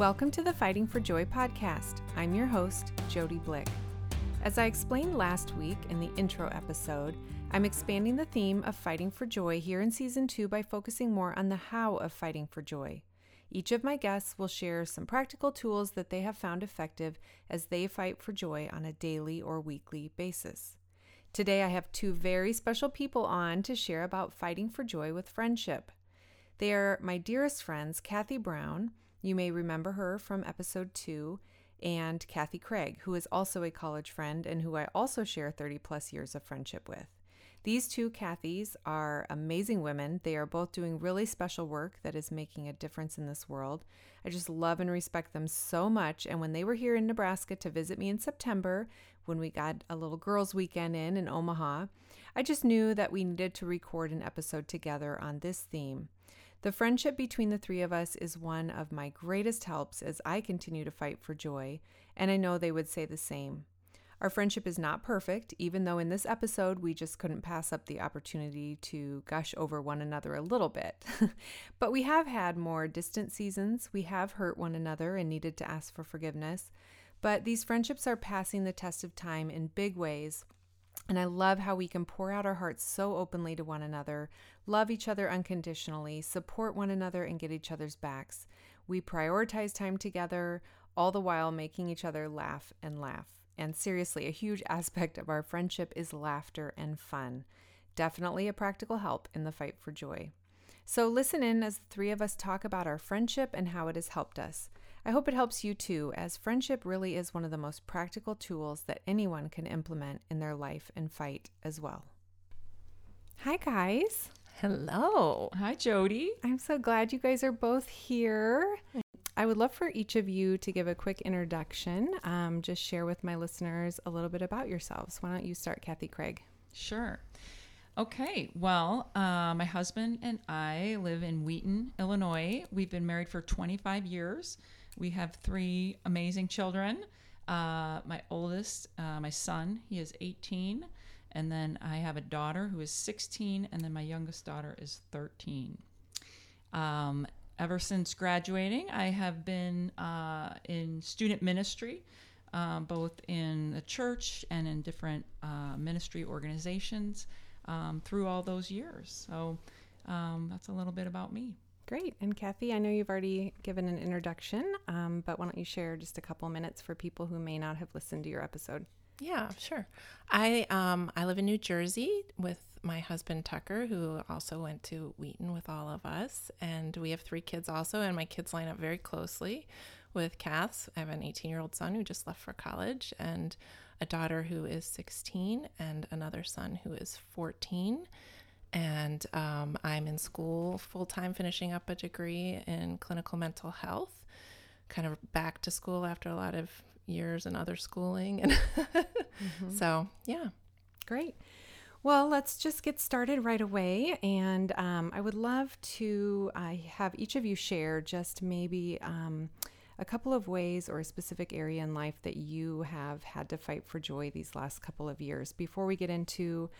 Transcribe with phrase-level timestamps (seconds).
[0.00, 2.00] Welcome to the Fighting for Joy podcast.
[2.16, 3.68] I'm your host, Jody Blick.
[4.42, 7.18] As I explained last week in the intro episode,
[7.50, 11.38] I'm expanding the theme of fighting for joy here in season two by focusing more
[11.38, 13.02] on the how of fighting for joy.
[13.50, 17.66] Each of my guests will share some practical tools that they have found effective as
[17.66, 20.78] they fight for joy on a daily or weekly basis.
[21.34, 25.28] Today, I have two very special people on to share about fighting for joy with
[25.28, 25.92] friendship.
[26.56, 28.92] They are my dearest friends, Kathy Brown.
[29.22, 31.40] You may remember her from episode two,
[31.82, 35.78] and Kathy Craig, who is also a college friend and who I also share 30
[35.78, 37.06] plus years of friendship with.
[37.62, 40.20] These two Kathys are amazing women.
[40.22, 43.84] They are both doing really special work that is making a difference in this world.
[44.24, 46.26] I just love and respect them so much.
[46.26, 48.88] And when they were here in Nebraska to visit me in September,
[49.26, 51.86] when we got a little girls' weekend in in Omaha,
[52.34, 56.08] I just knew that we needed to record an episode together on this theme.
[56.62, 60.42] The friendship between the three of us is one of my greatest helps as I
[60.42, 61.80] continue to fight for joy,
[62.16, 63.64] and I know they would say the same.
[64.20, 67.86] Our friendship is not perfect, even though in this episode we just couldn't pass up
[67.86, 71.02] the opportunity to gush over one another a little bit.
[71.78, 73.88] but we have had more distant seasons.
[73.94, 76.70] We have hurt one another and needed to ask for forgiveness.
[77.22, 80.44] But these friendships are passing the test of time in big ways
[81.10, 84.30] and I love how we can pour out our hearts so openly to one another,
[84.64, 88.46] love each other unconditionally, support one another, and get each other's backs.
[88.86, 90.62] We prioritize time together,
[90.96, 93.26] all the while making each other laugh and laugh.
[93.58, 97.44] And seriously, a huge aspect of our friendship is laughter and fun.
[97.96, 100.30] Definitely a practical help in the fight for joy.
[100.84, 103.96] So, listen in as the three of us talk about our friendship and how it
[103.96, 104.70] has helped us.
[105.04, 108.34] I hope it helps you too, as friendship really is one of the most practical
[108.34, 112.04] tools that anyone can implement in their life and fight as well.
[113.38, 114.28] Hi, guys.
[114.60, 115.48] Hello.
[115.54, 116.32] Hi, Jody.
[116.44, 118.76] I'm so glad you guys are both here.
[119.34, 122.10] I would love for each of you to give a quick introduction.
[122.24, 125.16] Um, just share with my listeners a little bit about yourselves.
[125.22, 126.42] Why don't you start, Kathy Craig?
[126.72, 127.20] Sure.
[127.96, 132.64] Okay, well, uh, my husband and I live in Wheaton, Illinois.
[132.70, 134.58] We've been married for 25 years.
[135.00, 136.98] We have three amazing children.
[137.48, 140.84] Uh, my oldest, uh, my son, he is 18.
[141.32, 143.66] And then I have a daughter who is 16.
[143.72, 145.78] And then my youngest daughter is 13.
[146.74, 147.26] Um,
[147.58, 152.02] ever since graduating, I have been uh, in student ministry,
[152.52, 157.26] uh, both in the church and in different uh, ministry organizations
[157.64, 159.24] um, through all those years.
[159.26, 159.56] So
[160.06, 161.54] um, that's a little bit about me.
[161.90, 162.14] Great.
[162.20, 165.96] And Kathy, I know you've already given an introduction, um, but why don't you share
[165.96, 168.86] just a couple minutes for people who may not have listened to your episode?
[169.18, 169.88] Yeah, sure.
[170.30, 175.14] I um, I live in New Jersey with my husband Tucker, who also went to
[175.18, 178.68] Wheaton with all of us, and we have three kids also, and my kids line
[178.68, 179.66] up very closely
[180.14, 180.88] with Kath's.
[180.96, 183.56] I have an 18 year old son who just left for college, and
[184.00, 188.06] a daughter who is 16, and another son who is 14
[188.72, 194.24] and um, I'm in school full time, finishing up a degree in clinical mental health.
[194.88, 196.70] Kind of back to school after a lot of
[197.06, 199.76] years and other schooling, and mm-hmm.
[199.76, 200.48] so yeah,
[201.06, 201.34] great.
[202.02, 204.18] Well, let's just get started right away.
[204.22, 209.50] And um, I would love to uh, have each of you share just maybe um,
[209.98, 213.58] a couple of ways or a specific area in life that you have had to
[213.58, 215.52] fight for joy these last couple of years.
[215.52, 216.70] Before we get into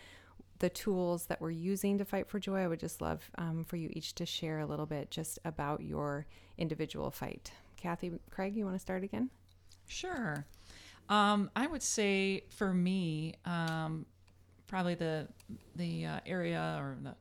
[0.61, 3.77] the tools that we're using to fight for joy, I would just love um, for
[3.77, 6.27] you each to share a little bit just about your
[6.59, 7.51] individual fight.
[7.77, 9.31] Kathy, Craig, you want to start again?
[9.87, 10.45] Sure.
[11.09, 14.05] Um, I would say for me, um,
[14.67, 15.27] probably the
[15.75, 17.15] the uh, area or the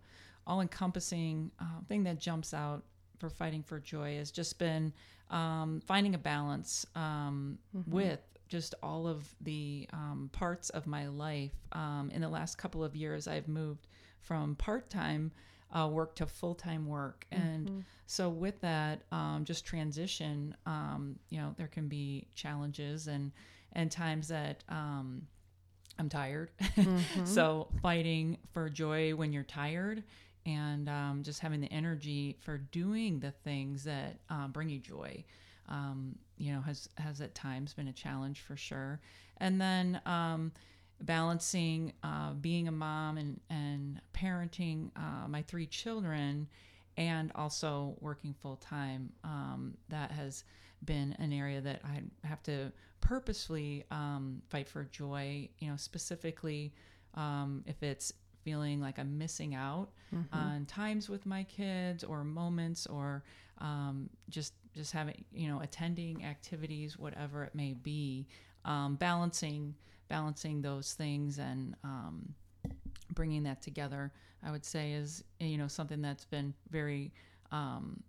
[0.47, 2.83] all-encompassing uh, thing that jumps out
[3.19, 4.93] for fighting for joy has just been
[5.31, 7.91] um, finding a balance um, mm-hmm.
[7.91, 11.55] with just all of the um, parts of my life.
[11.73, 13.87] Um, in the last couple of years, I've moved
[14.21, 15.33] from part time
[15.73, 17.27] uh, work to full time work.
[17.31, 17.81] And mm-hmm.
[18.07, 23.31] so, with that, um, just transition, um, you know, there can be challenges and,
[23.73, 25.23] and times that um,
[25.99, 26.51] I'm tired.
[26.61, 27.25] Mm-hmm.
[27.25, 30.03] so, fighting for joy when you're tired
[30.45, 35.25] and um, just having the energy for doing the things that uh, bring you joy
[35.69, 39.01] um, you know, has has at times been a challenge for sure.
[39.37, 40.53] And then um,
[41.01, 46.49] balancing uh, being a mom and and parenting uh, my three children,
[46.97, 49.13] and also working full time.
[49.25, 50.45] Um, that has
[50.85, 55.49] been an area that I have to purposefully um, fight for joy.
[55.59, 56.73] You know, specifically
[57.15, 58.13] um, if it's
[58.45, 60.37] feeling like I'm missing out Mm-hmm.
[60.37, 63.23] on times with my kids or moments or
[63.61, 68.27] um, just just having you know attending activities, whatever it may be,
[68.65, 69.75] um, balancing
[70.09, 72.35] balancing those things and um,
[73.15, 74.13] bringing that together.
[74.43, 77.13] I would say is you know something that's been very
[77.53, 78.03] um,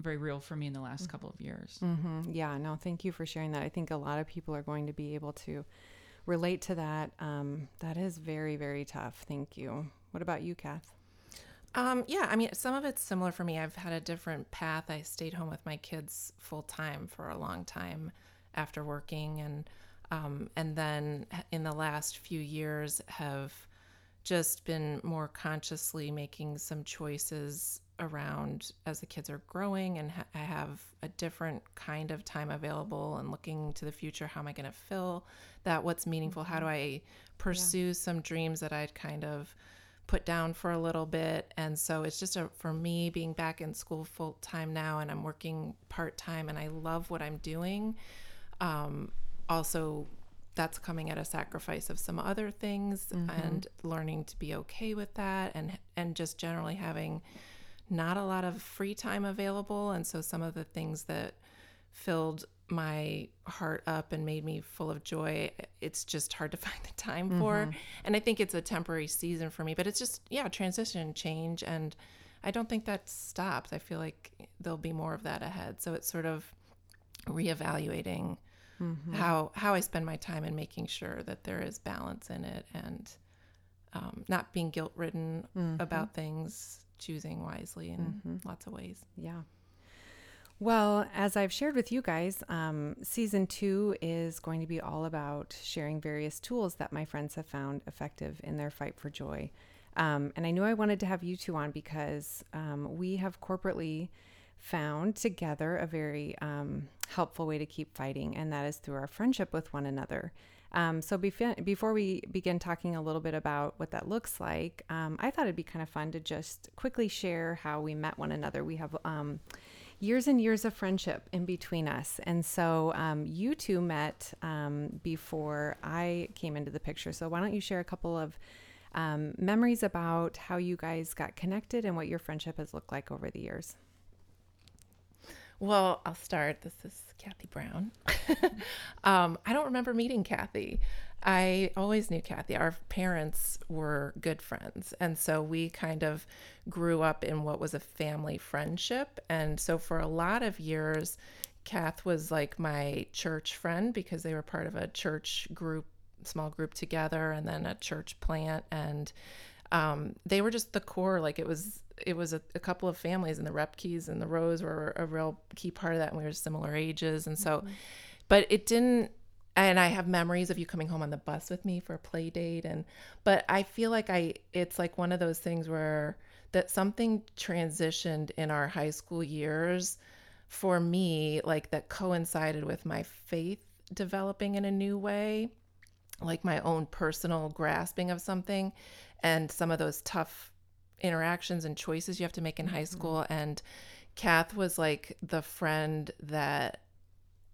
[0.00, 1.78] very real for me in the last couple of years.
[1.82, 2.32] Mm-hmm.
[2.32, 3.62] Yeah, no, thank you for sharing that.
[3.62, 5.64] I think a lot of people are going to be able to
[6.26, 7.12] relate to that.
[7.20, 9.24] Um, that is very, very tough.
[9.28, 9.86] Thank you.
[10.10, 10.92] What about you, Kath?
[11.74, 13.58] Um, yeah, I mean, some of it's similar for me.
[13.58, 14.84] I've had a different path.
[14.90, 18.12] I stayed home with my kids full time for a long time
[18.54, 19.70] after working, and
[20.10, 23.54] um, and then in the last few years have
[24.22, 30.24] just been more consciously making some choices around as the kids are growing, and ha-
[30.34, 34.26] I have a different kind of time available, and looking to the future.
[34.26, 35.24] How am I going to fill
[35.64, 35.82] that?
[35.82, 36.44] What's meaningful?
[36.44, 37.00] How do I
[37.38, 39.54] pursue some dreams that I'd kind of
[40.06, 41.52] put down for a little bit.
[41.56, 45.10] And so it's just a for me being back in school full time now and
[45.10, 47.96] i'm working part time and i love what i'm doing
[48.60, 49.10] um,
[49.48, 50.06] also
[50.54, 55.12] that's coming at a sacrifice of some other things and learning to be okay with
[55.14, 57.22] that and and just generally having
[57.92, 59.90] not a lot of free time available.
[59.90, 61.34] And so some of the things that
[61.92, 66.78] filled my heart up and made me full of joy it's just hard to find
[66.82, 67.54] the time for.
[67.54, 67.70] Mm-hmm.
[68.04, 71.62] And i think it's a temporary season for me but it's just yeah transition change
[71.62, 71.94] and
[72.42, 75.82] i don't think that stops i feel like there'll be more of that ahead.
[75.82, 76.50] So it's sort of
[77.28, 78.36] reevaluating
[78.80, 79.12] mm-hmm.
[79.12, 82.66] how how i spend my time and making sure that there is balance in it
[82.74, 83.08] and
[83.94, 85.80] um, not being guilt ridden mm-hmm.
[85.80, 89.04] about things choosing wisely in lots of ways.
[89.16, 89.42] Yeah.
[90.62, 95.06] Well, as I've shared with you guys, um, season two is going to be all
[95.06, 99.50] about sharing various tools that my friends have found effective in their fight for joy.
[99.96, 103.40] Um, and I knew I wanted to have you two on because um, we have
[103.40, 104.10] corporately
[104.56, 109.08] found together a very um, helpful way to keep fighting, and that is through our
[109.08, 110.32] friendship with one another.
[110.70, 114.84] Um, so before, before we begin talking a little bit about what that looks like,
[114.90, 118.16] um, I thought it'd be kind of fun to just quickly share how we met
[118.16, 118.62] one another.
[118.62, 118.96] We have
[120.02, 122.20] years and years of friendship in between us.
[122.24, 127.12] And so um, you two met um, before I came into the picture.
[127.12, 128.36] So why don't you share a couple of
[128.96, 133.12] um, memories about how you guys got connected and what your friendship has looked like
[133.12, 133.76] over the years?
[135.62, 136.62] Well, I'll start.
[136.62, 137.92] This is Kathy Brown.
[139.04, 140.80] um, I don't remember meeting Kathy.
[141.22, 142.56] I always knew Kathy.
[142.56, 144.92] Our parents were good friends.
[144.98, 146.26] And so we kind of
[146.68, 149.20] grew up in what was a family friendship.
[149.28, 151.16] And so for a lot of years,
[151.62, 155.84] Kath was like my church friend because they were part of a church group,
[156.24, 158.64] small group together, and then a church plant.
[158.72, 159.12] And
[159.72, 161.20] um, they were just the core.
[161.20, 164.26] Like it was, it was a, a couple of families, and the Repkeys and the
[164.26, 166.10] Rose were a real key part of that.
[166.10, 167.64] And we were similar ages, and so,
[168.28, 169.10] but it didn't.
[169.54, 171.98] And I have memories of you coming home on the bus with me for a
[171.98, 172.84] play date, and
[173.24, 176.16] but I feel like I, it's like one of those things where
[176.52, 179.98] that something transitioned in our high school years
[180.48, 183.64] for me, like that coincided with my faith
[183.94, 185.50] developing in a new way
[186.24, 188.72] like my own personal grasping of something
[189.22, 190.52] and some of those tough
[191.00, 192.98] interactions and choices you have to make in high mm-hmm.
[192.98, 193.26] school.
[193.28, 193.60] And
[194.14, 196.80] Kath was like the friend that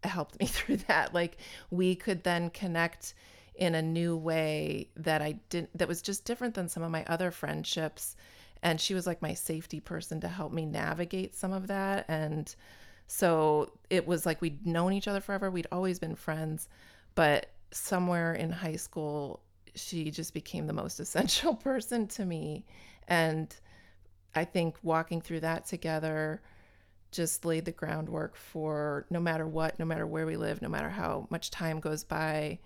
[0.05, 1.15] helped me through that.
[1.15, 1.39] Like
[1.71, 3.15] we could then connect
[3.55, 7.05] in a new way that I didn't that was just different than some of my
[7.07, 8.17] other friendships.
[8.63, 12.05] And she was like my safety person to help me navigate some of that.
[12.09, 12.53] And
[13.07, 15.51] so it was like we'd known each other forever.
[15.51, 16.69] We'd always been friends.
[17.15, 19.41] But somewhere in high school
[19.75, 22.65] she just became the most essential person to me.
[23.07, 23.55] And
[24.35, 26.43] i think walking through that together
[27.11, 30.91] just laid the groundwork for no matter what no matter where we live no matter
[30.91, 32.59] how much time goes by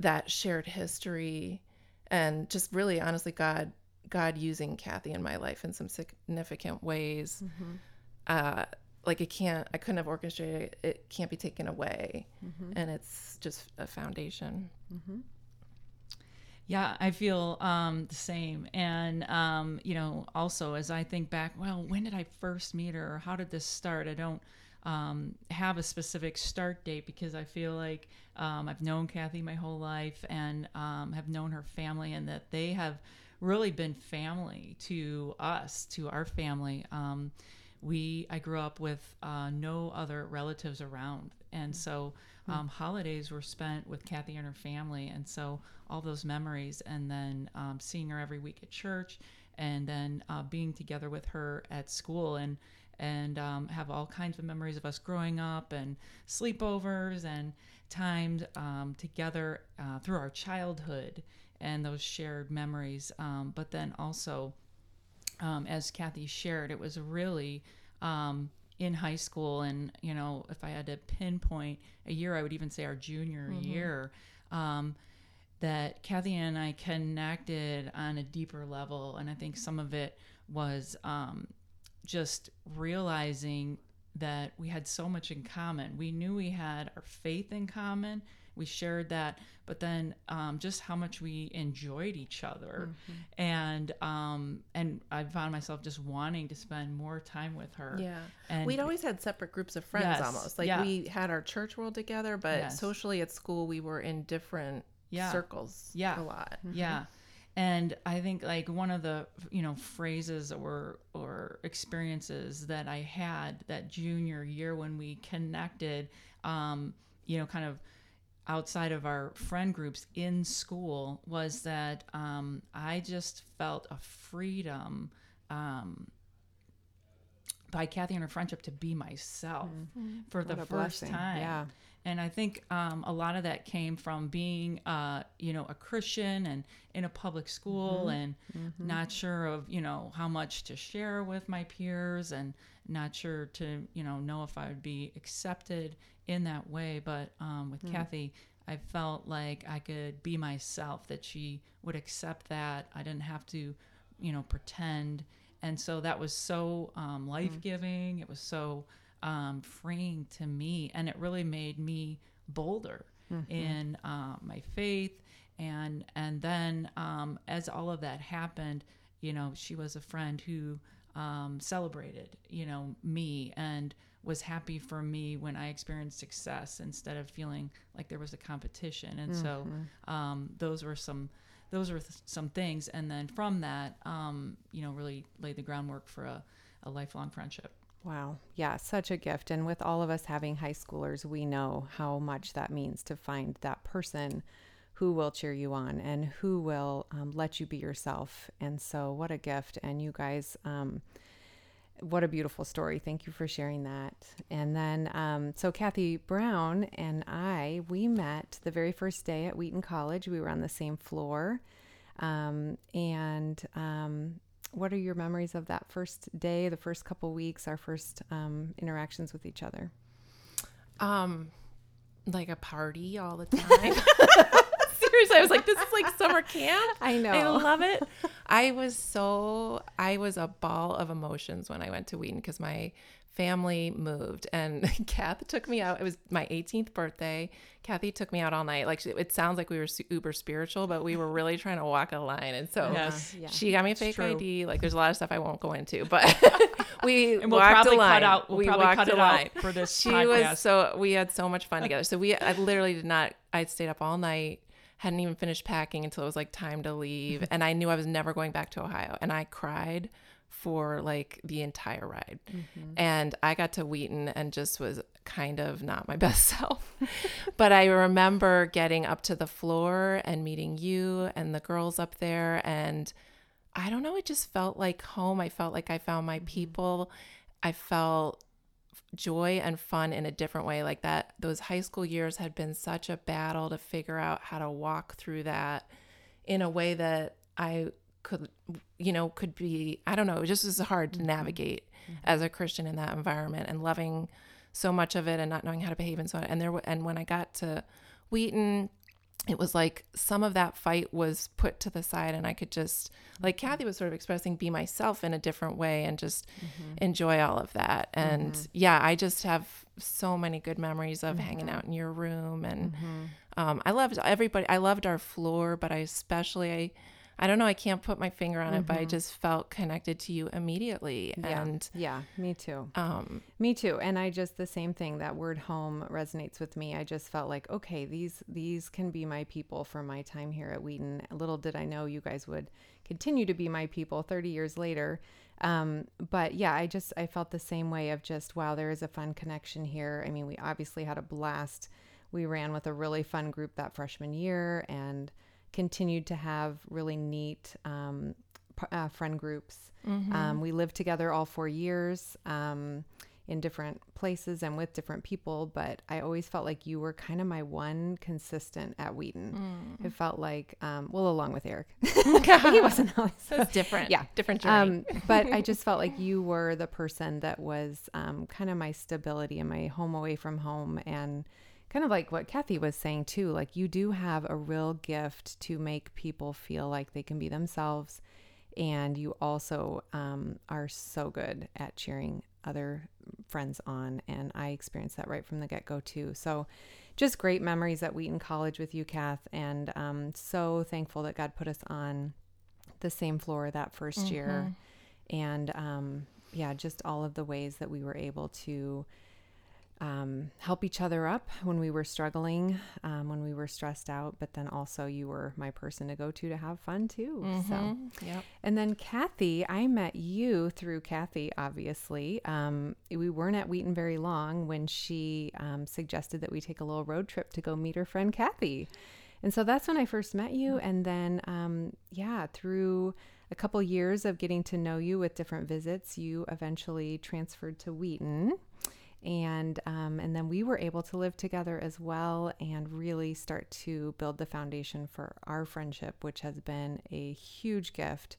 [0.00, 1.62] that shared history
[2.08, 3.72] and just really honestly god
[4.10, 7.42] god using kathy in my life in some significant ways.
[8.26, 8.64] Uh
[9.06, 12.26] like it can't i couldn't have orchestrated it it can't be taken away
[12.76, 14.68] and it's just a foundation
[16.66, 18.66] Yeah, I feel um, the same.
[18.72, 22.94] And, um, you know, also as I think back, well, when did I first meet
[22.94, 23.16] her?
[23.16, 24.08] Or how did this start?
[24.08, 24.40] I don't
[24.84, 29.54] um, have a specific start date because I feel like um, I've known Kathy my
[29.54, 32.96] whole life and um, have known her family and that they have
[33.40, 36.84] really been family to us, to our family.
[37.84, 42.14] We I grew up with uh, no other relatives around, and so
[42.48, 47.10] um, holidays were spent with Kathy and her family, and so all those memories, and
[47.10, 49.18] then um, seeing her every week at church,
[49.58, 52.56] and then uh, being together with her at school, and
[52.98, 57.52] and um, have all kinds of memories of us growing up, and sleepovers, and
[57.90, 61.22] times um, together uh, through our childhood,
[61.60, 63.12] and those shared memories.
[63.18, 64.52] Um, but then also,
[65.44, 67.62] um, as Kathy shared, it was really
[68.00, 68.48] um,
[68.78, 72.54] in high school, and you know, if I had to pinpoint a year, I would
[72.54, 74.10] even say our junior year.
[74.50, 74.94] Um,
[75.60, 80.18] that Kathy and I connected on a deeper level, and I think some of it
[80.52, 81.46] was um,
[82.06, 83.78] just realizing
[84.16, 85.96] that we had so much in common.
[85.96, 88.22] We knew we had our faith in common.
[88.56, 92.90] We shared that, but then um, just how much we enjoyed each other,
[93.38, 97.96] and um, and I found myself just wanting to spend more time with her.
[98.00, 98.18] Yeah.
[98.48, 100.58] and We'd always had separate groups of friends Yes, almost.
[100.58, 100.82] Like yeah.
[100.82, 102.78] we had our church world together, but Yes.
[102.80, 105.32] socially at school we were in different Yeah.
[105.32, 106.20] circles Yeah.
[106.20, 106.58] a lot.
[106.72, 107.06] Yeah.
[107.56, 112.98] And I think like one of the you know phrases or or experiences that I
[112.98, 116.08] had that junior year when we connected,
[116.42, 116.94] um,
[117.26, 117.78] you know, kind of
[118.46, 125.10] outside of our friend groups in school was that um, I just felt a freedom
[125.50, 126.06] um,
[127.70, 129.68] by Kathy and her friendship to be myself
[130.30, 131.12] for the What a first blessing.
[131.12, 131.36] time.
[131.38, 131.64] Yeah.
[132.06, 135.74] And I think um, a lot of that came from being, uh, you know, a
[135.74, 136.62] Christian and
[136.94, 138.34] in a public school and
[138.78, 142.52] not sure of, you know, how much to share with my peers and
[142.88, 145.96] not sure to, you know, know if I would be accepted
[146.28, 147.00] in that way.
[147.04, 148.32] But um, with Kathy,
[148.68, 152.88] I felt like I could be myself, that she would accept that.
[152.94, 153.74] I didn't have to,
[154.20, 155.24] you know, pretend.
[155.62, 158.18] And so that was so um, life giving.
[158.20, 158.84] It was so
[159.22, 163.04] um, freeing to me, and it really made me bolder
[163.48, 165.22] in uh, my faith.
[165.58, 168.84] And and then um, as all of that happened,
[169.20, 170.78] you know, she was a friend who
[171.14, 173.94] um, celebrated, you know, me and
[174.24, 178.38] was happy for me when I experienced success instead of feeling like there was a
[178.38, 179.18] competition.
[179.18, 179.66] And so
[180.08, 181.28] um, those were some
[181.70, 182.88] those were th- some things.
[182.88, 186.42] And then from that, um, you know, really laid the groundwork for a,
[186.84, 187.72] a lifelong friendship.
[188.04, 188.38] Wow.
[188.54, 189.50] Yeah, such a gift.
[189.50, 193.16] And with all of us having high schoolers, we know how much that means to
[193.16, 194.42] find that person
[194.94, 198.50] who will cheer you on and who will um, let you be yourself.
[198.60, 199.78] And so, what a gift.
[199.82, 201.02] And you guys, um,
[202.00, 202.98] what a beautiful story.
[202.98, 204.14] Thank you for sharing that.
[204.50, 209.56] And then, um, so Kathy Brown and I, we met the very first day at
[209.56, 210.28] Wheaton College.
[210.28, 211.60] We were on the same floor.
[212.20, 217.66] Um, and um, what are your memories of that first day, the first couple weeks,
[217.66, 219.90] our first um, interactions with each other?
[221.00, 221.48] Um,
[222.26, 224.60] like a party all the time.
[225.28, 226.96] Seriously, I was like, this is like summer camp.
[227.00, 227.30] I know.
[227.32, 228.02] I love it.
[228.46, 232.60] I was so I was a ball of emotions when I went to Wheaton because
[232.60, 232.92] my
[233.32, 236.00] family moved and Kath took me out.
[236.00, 237.50] It was my 18th birthday.
[237.82, 238.86] Kathy took me out all night.
[238.86, 241.84] Like it sounds like we were su- uber spiritual, but we were really trying to
[241.84, 242.54] walk a line.
[242.54, 243.34] And so Yes.
[243.38, 243.48] Yeah.
[243.48, 244.18] she got me a fake.
[244.18, 244.66] ID.
[244.66, 246.24] Like there's a lot of stuff I won't go into, but
[247.02, 248.12] we And we'll walked probably a line.
[248.12, 248.48] cut out.
[248.48, 249.50] We'll we probably walked cut a it line.
[249.56, 250.50] out for this She podcast.
[250.50, 252.04] was so we had so much fun together.
[252.04, 253.34] So we I literally did not.
[253.52, 254.60] I stayed up all night.
[254.98, 257.52] Hadn't even finished packing until it was like time to leave, mm-hmm.
[257.52, 259.18] and I knew I was never going back to Ohio.
[259.20, 260.08] And I cried
[260.48, 262.38] for like the entire ride.
[262.50, 262.92] Mm-hmm.
[262.96, 266.94] And I got to Wheaton and just was kind of not my best self.
[267.56, 272.18] but I remember getting up to the floor and meeting you and the girls up
[272.18, 273.12] there and
[273.76, 275.40] I don't know, it just felt like home.
[275.40, 276.46] I felt like I found my mm-hmm.
[276.46, 277.10] people.
[277.62, 278.42] I felt
[279.14, 281.34] joy and fun in a different way like that.
[281.38, 285.16] Those high school years had been such a battle to figure out how to walk
[285.16, 285.88] through that
[286.44, 287.88] in a way that I
[288.22, 288.48] could
[288.98, 291.28] you know could be I don't know it just was hard to mm-hmm.
[291.28, 292.14] navigate mm-hmm.
[292.24, 294.28] as a Christian in that environment and loving
[294.72, 296.44] so much of it and not knowing how to behave and so on.
[296.44, 297.84] And there and when I got to
[298.30, 298.90] Wheaton
[299.46, 302.70] it was like some of that fight was put to the side and I could
[302.70, 303.10] just
[303.42, 303.66] like mm-hmm.
[303.66, 307.04] Kathy was sort of expressing be myself in a different way and just mm-hmm.
[307.04, 308.08] enjoy all of that.
[308.14, 308.64] And mm-hmm.
[308.72, 309.66] yeah, I just have
[309.98, 312.94] so many good memories of hanging out in your room and
[313.56, 314.68] um, I loved everybody.
[314.68, 316.94] I loved our floor, but I especially
[317.38, 320.18] I don't know, I can't put my finger on it, but I just felt connected
[320.20, 321.34] to you immediately.
[321.36, 321.62] Yeah.
[321.62, 322.90] And yeah, me too.
[322.94, 323.98] um Me too.
[324.00, 325.18] And I just the same thing.
[325.18, 326.94] That word home resonates with me.
[326.94, 330.68] I just felt like, okay, these these can be my people for my time here
[330.68, 331.22] at Wheaton.
[331.32, 332.70] Little did I know you guys would
[333.04, 335.20] continue to be my people 30 years later.
[335.60, 339.02] Um, but yeah, I just I felt the same way of just wow, there is
[339.02, 340.24] a fun connection here.
[340.26, 341.88] I mean, we obviously had a blast.
[342.32, 345.30] We ran with a really fun group that freshman year and
[345.74, 348.34] continued to have really neat um,
[348.90, 349.90] uh, friend groups.
[350.06, 352.36] Um, we lived together all four years.
[352.46, 353.04] Um,
[353.46, 357.42] in different places and with different people, but I always felt like you were kind
[357.42, 359.98] of my one consistent at Wheaton.
[360.02, 364.10] It felt like, um, well, along with Eric, he wasn't always It's different.
[364.10, 364.24] Yeah.
[364.34, 365.04] Different journey.
[365.04, 368.78] um, but I just felt like you were the person that was um, kind of
[368.78, 370.98] my stability and my home away from home.
[371.04, 371.44] And
[371.94, 375.58] kind of like what Kathy was saying too, like you do have a real gift
[375.60, 378.20] to make people feel like they can be themselves.
[378.76, 383.08] And you also um, are so good at cheering other
[383.46, 384.20] friends on.
[384.26, 386.32] And I experienced that right from the get go too.
[386.34, 386.66] So
[387.14, 389.46] just great memories at Wheaton College with you, Kath.
[389.52, 392.32] And um, so thankful that God put us on
[392.98, 394.74] the same floor that 1st year
[395.30, 399.04] and um, yeah just all of the ways that we were able to
[400.00, 404.36] um, help each other up when we were struggling um, when we were stressed out
[404.40, 407.96] but then also you were my person to go to to have fun too so
[408.26, 408.44] Yep.
[408.62, 412.40] and then Kathy, I met you through Kathy, obviously.
[412.44, 416.84] Um, we weren't at Wheaton very long when she um, suggested that we take a
[416.84, 418.88] little road trip to go meet her friend Kathy.
[419.42, 420.78] And so that's when I first met you.
[420.78, 423.14] And then, um, yeah, through
[423.50, 427.92] a couple years of getting to know you with different visits, you eventually transferred to
[427.92, 428.54] Wheaton.
[429.24, 433.70] And um, and then we were able to live together as well and really start
[433.70, 438.36] to build the foundation for our friendship, which has been a huge gift.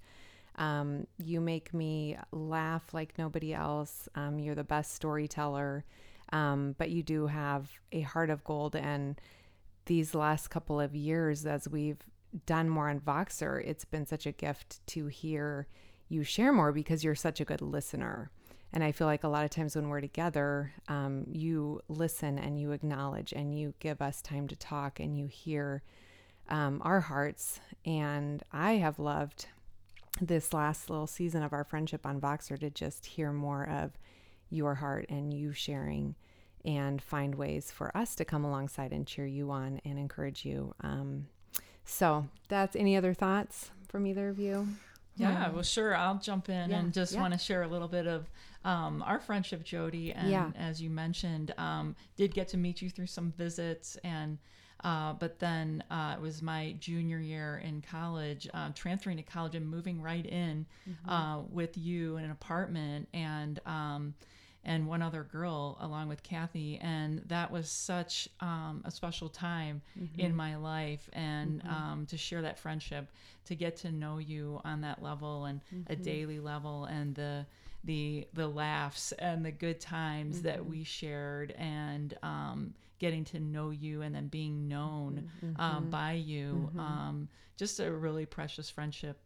[0.57, 4.07] Um, you make me laugh like nobody else.
[4.15, 5.83] Um, you're the best storyteller,
[6.31, 8.75] um, but you do have a heart of gold.
[8.75, 9.19] And
[9.85, 12.03] these last couple of years, as we've
[12.45, 15.67] done more on Voxer, it's been such a gift to hear
[16.07, 18.29] you share more because you're such a good listener.
[18.75, 22.59] And I feel like a lot of times when we're together, um, you listen and
[22.59, 25.81] you acknowledge and you give us time to talk and you hear
[26.49, 27.61] um, our hearts.
[27.85, 29.47] And I have loved
[30.19, 33.97] this last little season of our friendship on Voxer to just hear more of
[34.49, 36.15] your heart and you sharing
[36.65, 40.75] and find ways for us to come alongside and cheer you on and encourage you.
[40.81, 41.27] Um,
[41.85, 44.67] so that's any other thoughts from either of you?
[45.17, 45.95] Yeah, well, sure.
[45.95, 47.21] I'll jump in Yeah, and just yeah.
[47.21, 48.29] want to share a little bit of
[48.63, 50.11] um, our friendship, Jody.
[50.11, 50.51] And Yeah.
[50.57, 54.37] as you mentioned, um, did get to meet you through some visits, and
[54.83, 59.55] uh, but then uh, it was my junior year in college, uh, transferring to college
[59.55, 61.09] and moving right in Mm-hmm.
[61.09, 63.59] uh, with you in an apartment and.
[63.65, 64.13] Um,
[64.65, 66.77] and one other girl along with Kathy.
[66.81, 70.19] And that was such um, a special time Mm-hmm.
[70.19, 71.09] in my life.
[71.13, 73.09] And um, to share that friendship,
[73.45, 75.91] to get to know you on that level and Mm-hmm.
[75.91, 77.45] a daily level, and the
[77.83, 80.45] the the laughs and the good times Mm-hmm.
[80.45, 85.61] that we shared, and um, getting to know you, and then being known Mm-hmm.
[85.61, 89.19] um, by you, um, just a really precious friendship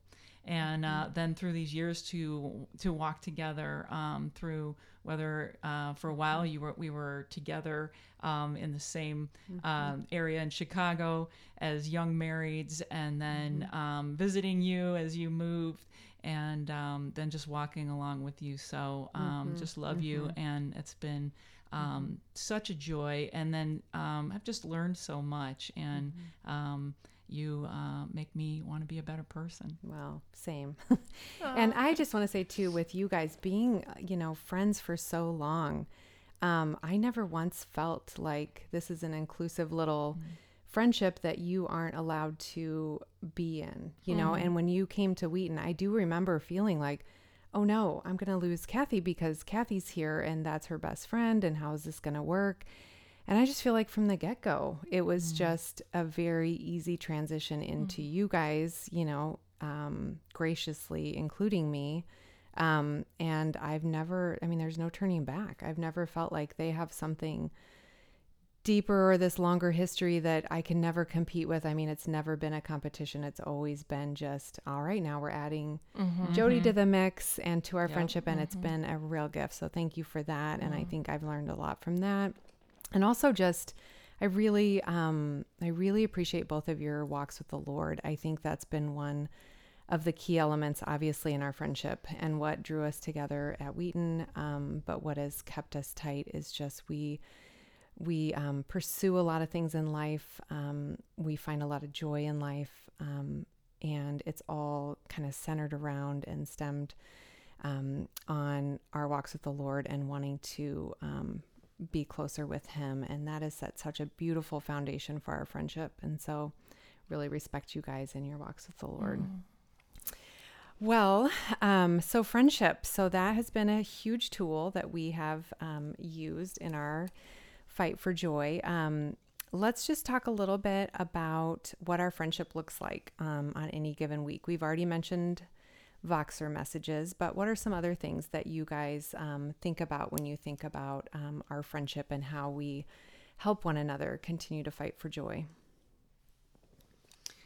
[0.45, 6.10] and uh, then through these years to to walk together um, through whether uh, for
[6.10, 9.30] a while you were we were together um, in the same
[9.64, 15.86] um, area in Chicago as young marrieds, and then um, visiting you as you moved,
[16.24, 18.58] and um, then just walking along with you.
[18.58, 21.32] So um, just love you, and it's been.
[21.72, 26.12] Um, Such a joy, and then um, I've just learned so much, and
[26.46, 26.96] um,
[27.30, 29.78] you uh, make me want to be a better person.
[29.84, 30.76] Well, same.
[31.44, 34.80] and I just want to say too, with you guys being, uh, you know, friends
[34.80, 35.88] for so long,
[36.42, 40.18] um, I never once felt like this is an inclusive little
[40.65, 43.00] friendship that you aren't allowed to
[43.36, 44.36] be in, you know.
[44.36, 47.06] And when you came to Wheaton, I do remember feeling like,
[47.54, 51.44] oh no, I'm going to lose Kathy because Kathy's here and that's her best friend.
[51.44, 52.65] And how is this going to work?
[53.30, 55.38] And I just feel like from the get go, it was mm-hmm.
[55.38, 57.72] just a very easy transition mm-hmm.
[57.72, 62.06] into you guys, you know, um, graciously including me.
[62.58, 65.62] Um, and I've never, I mean, there's no turning back.
[65.63, 67.52] I've never felt like they have something
[68.63, 71.68] deeper or this longer history that I can never compete with.
[71.68, 73.24] I mean, it's never been a competition.
[73.24, 76.34] It's always been just, all right, now we're adding mm-hmm.
[76.34, 77.94] Jody to the mix and to our Yep.
[77.94, 78.28] friendship.
[78.28, 79.54] And it's been a real gift.
[79.54, 80.62] So thank you for that.
[80.62, 82.34] And I think I've learned a lot from that.
[82.91, 83.73] And also just,
[84.21, 88.02] I really, um, I really appreciate both of your walks with the Lord.
[88.04, 89.30] I think that's been one
[89.88, 94.28] of the key elements, obviously, in our friendship and what drew us together at Wheaton.
[94.36, 97.19] Um, but what has kept us tight is just we
[97.97, 100.39] we um, pursue a lot of things in life.
[100.49, 103.45] Um, we find a lot of joy in life, um,
[103.82, 106.95] and it's all kind of centered around and stemmed
[107.63, 110.95] um, on our walks with the Lord and wanting to
[111.92, 113.04] be closer with Him.
[113.04, 115.94] And that has set such a beautiful foundation for our friendship.
[116.02, 116.52] And so,
[117.10, 119.22] really respect you guys in your walks with the Lord.
[119.22, 119.39] Mm.
[120.82, 121.30] Well,
[121.62, 122.86] um, so friendship.
[122.86, 127.10] So that has been a huge tool that we have um, used in our
[127.68, 128.62] fight for joy.
[128.63, 129.18] Um,
[129.52, 133.94] let's just talk a little bit about what our friendship looks like um, on any
[133.94, 134.48] given week.
[134.48, 135.42] We've already mentioned
[136.08, 140.26] Voxer messages, but what are some other things that you guys um, think about when
[140.26, 142.86] you think about um, our friendship and how we
[143.38, 145.46] help one another continue to fight for joy?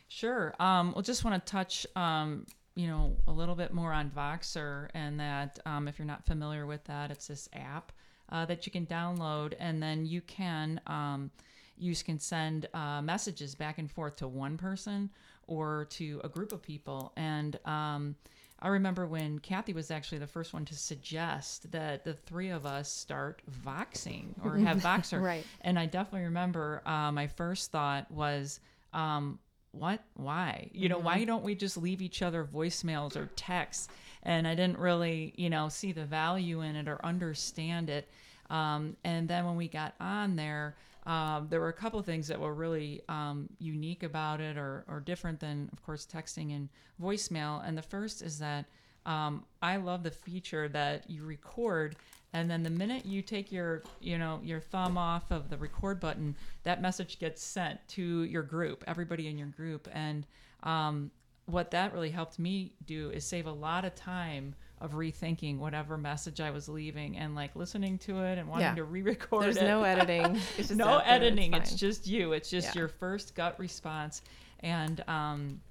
[0.08, 0.54] Sure.
[0.60, 4.89] Um, well, just want to touch um, you know, a little bit more on Voxer,
[4.94, 7.92] and that um, if you're not familiar with that, it's this app
[8.30, 11.30] uh, that you can download, and then you can um,
[11.78, 15.10] you can send uh, messages back and forth to one person
[15.48, 17.12] or to a group of people.
[17.18, 18.16] And um,
[18.63, 22.65] I remember when Kathy was actually the first one to suggest that the three of
[22.65, 25.21] us start voxing or have Voxer.
[25.21, 25.45] right.
[25.62, 28.62] And I definitely remember uh, my first thought was,
[28.93, 29.39] um,
[29.73, 31.06] what why you know mm-hmm.
[31.06, 33.88] why don't we just leave each other voicemails or texts
[34.21, 38.08] and i didn't really you know see the value in it or understand it
[38.52, 42.28] um, and then when we got on there um, there were a couple of things
[42.28, 46.70] that were really um, unique about it or, or different than of course texting and
[47.02, 47.68] voicemail.
[47.68, 48.66] And the first is that
[49.06, 51.98] um, i love the feature that you record
[52.34, 56.00] and then the minute you take your you know your thumb off of the record
[56.00, 59.88] button that message gets sent to your group everybody in your group.
[59.94, 60.26] And
[60.63, 61.12] um,
[61.46, 65.98] what that really helped me do is save a lot of time of rethinking whatever
[65.98, 68.76] message I was leaving and like listening to it and wanting yeah.
[68.76, 69.63] to re-record There's it.
[69.63, 70.39] no editing.
[70.58, 71.54] It's no editing.
[71.54, 72.34] It's, it's, just you.
[72.34, 72.82] It's just yeah.
[72.82, 74.22] your first gut response,
[74.60, 75.62] and um,